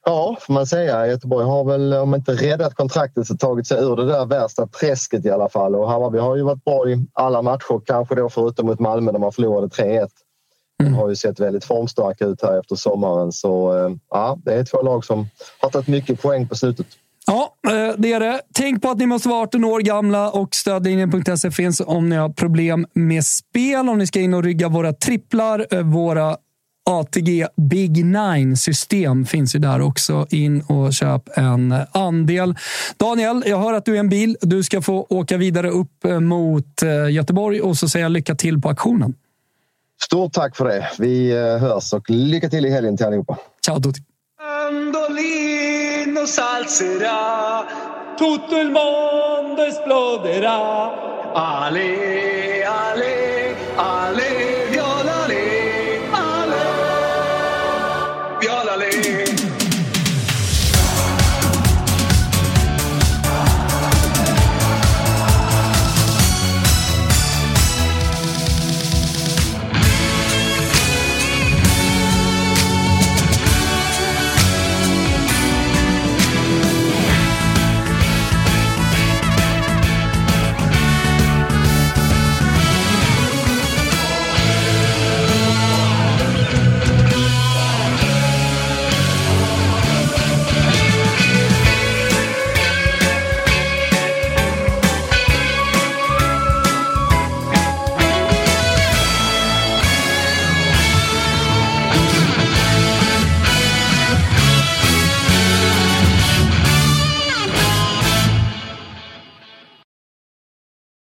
Ja, 0.05 0.37
får 0.41 0.55
man 0.55 0.67
säga. 0.67 1.07
Göteborg 1.07 1.47
har 1.47 1.65
väl, 1.65 1.93
om 1.95 2.15
inte 2.15 2.33
räddat 2.33 2.75
kontraktet, 2.75 3.27
så 3.27 3.37
tagit 3.37 3.67
sig 3.67 3.83
ur 3.83 3.97
det 3.97 4.07
där 4.07 4.27
värsta 4.27 4.67
träsket 4.67 5.25
i 5.25 5.31
alla 5.31 5.49
fall. 5.49 5.75
Och 5.75 5.91
Hammarby 5.91 6.19
har 6.19 6.37
ju 6.37 6.43
varit 6.43 6.65
bra 6.65 6.89
i 6.89 7.07
alla 7.13 7.43
matcher, 7.43 7.81
kanske 7.87 8.15
då 8.15 8.29
förutom 8.29 8.67
mot 8.67 8.81
Malmö 8.81 9.13
där 9.13 9.19
man 9.19 9.33
förlorade 9.33 9.67
3-1. 9.67 10.09
De 10.79 10.85
mm. 10.87 10.99
har 10.99 11.09
ju 11.09 11.17
sett 11.17 11.41
väldigt 11.41 11.65
formstarka 11.65 12.25
ut 12.25 12.43
här 12.43 12.61
efter 12.61 12.77
sommaren. 12.77 13.33
Så 13.33 13.79
eh, 13.79 13.91
ja, 14.11 14.39
det 14.45 14.55
är 14.55 14.65
två 14.65 14.83
lag 14.83 15.05
som 15.05 15.29
har 15.61 15.71
tagit 15.71 15.89
mycket 15.89 16.23
poäng 16.23 16.49
på 16.49 16.55
slutet. 16.55 16.87
Ja, 17.27 17.55
eh, 17.69 17.95
det 17.99 18.13
är 18.13 18.21
det. 18.21 18.41
Tänk 18.55 18.83
på 18.83 18.91
att 18.91 18.99
ni 18.99 19.07
måste 19.07 19.29
vara 19.29 19.43
18 19.43 19.65
år 19.65 19.81
gamla 19.81 20.31
och 20.31 20.55
stödlinjen.se 20.55 21.51
finns 21.51 21.81
om 21.81 22.09
ni 22.09 22.17
har 22.17 22.29
problem 22.29 22.87
med 22.93 23.25
spel. 23.25 23.89
Om 23.89 23.99
ni 23.99 24.07
ska 24.07 24.21
in 24.21 24.35
och 24.35 24.43
rygga 24.43 24.69
våra 24.69 24.93
tripplar, 24.93 25.67
eh, 25.71 25.83
våra 25.83 26.37
ATG 26.91 27.47
Big 27.57 28.05
Nine 28.05 28.57
system 28.57 29.27
finns 29.27 29.55
ju 29.55 29.59
där 29.59 29.81
också. 29.81 30.27
In 30.31 30.61
och 30.61 30.93
köp 30.93 31.39
en 31.39 31.75
andel. 31.93 32.55
Daniel, 32.97 33.43
jag 33.47 33.59
hör 33.59 33.73
att 33.73 33.85
du 33.85 33.95
är 33.95 34.01
en 34.01 34.09
bil. 34.09 34.37
Du 34.41 34.63
ska 34.63 34.83
få 34.83 35.07
åka 35.09 35.37
vidare 35.37 35.71
upp 35.71 36.05
eh, 36.05 36.21
mot 36.21 36.83
eh, 36.83 37.11
Göteborg 37.11 37.61
och 37.61 37.77
så 37.77 37.89
säger 37.89 38.05
jag 38.05 38.13
lycka 38.13 38.35
till 38.35 38.61
på 38.61 38.69
auktionen. 38.69 39.15
Stort 40.03 40.33
tack 40.33 40.57
för 40.57 40.65
det. 40.65 40.91
Vi 40.99 41.31
eh, 41.31 41.59
hörs 41.59 41.93
och 41.93 42.11
lycka 42.11 42.49
till 42.49 42.67
i 42.67 42.71
helgen 42.71 42.97
till 42.97 43.07
allihopa. 43.07 43.39
Ciao 43.67 43.81
tutti. 43.81 44.01
Mandolino 44.41 46.27
salserà 46.27 47.65
tutto 48.19 48.57
il 48.57 48.71
mondo 48.71 49.63
esploderà. 49.63 50.93
Ale, 51.35 52.65
ale, 52.65 53.57
ale. 53.77 54.50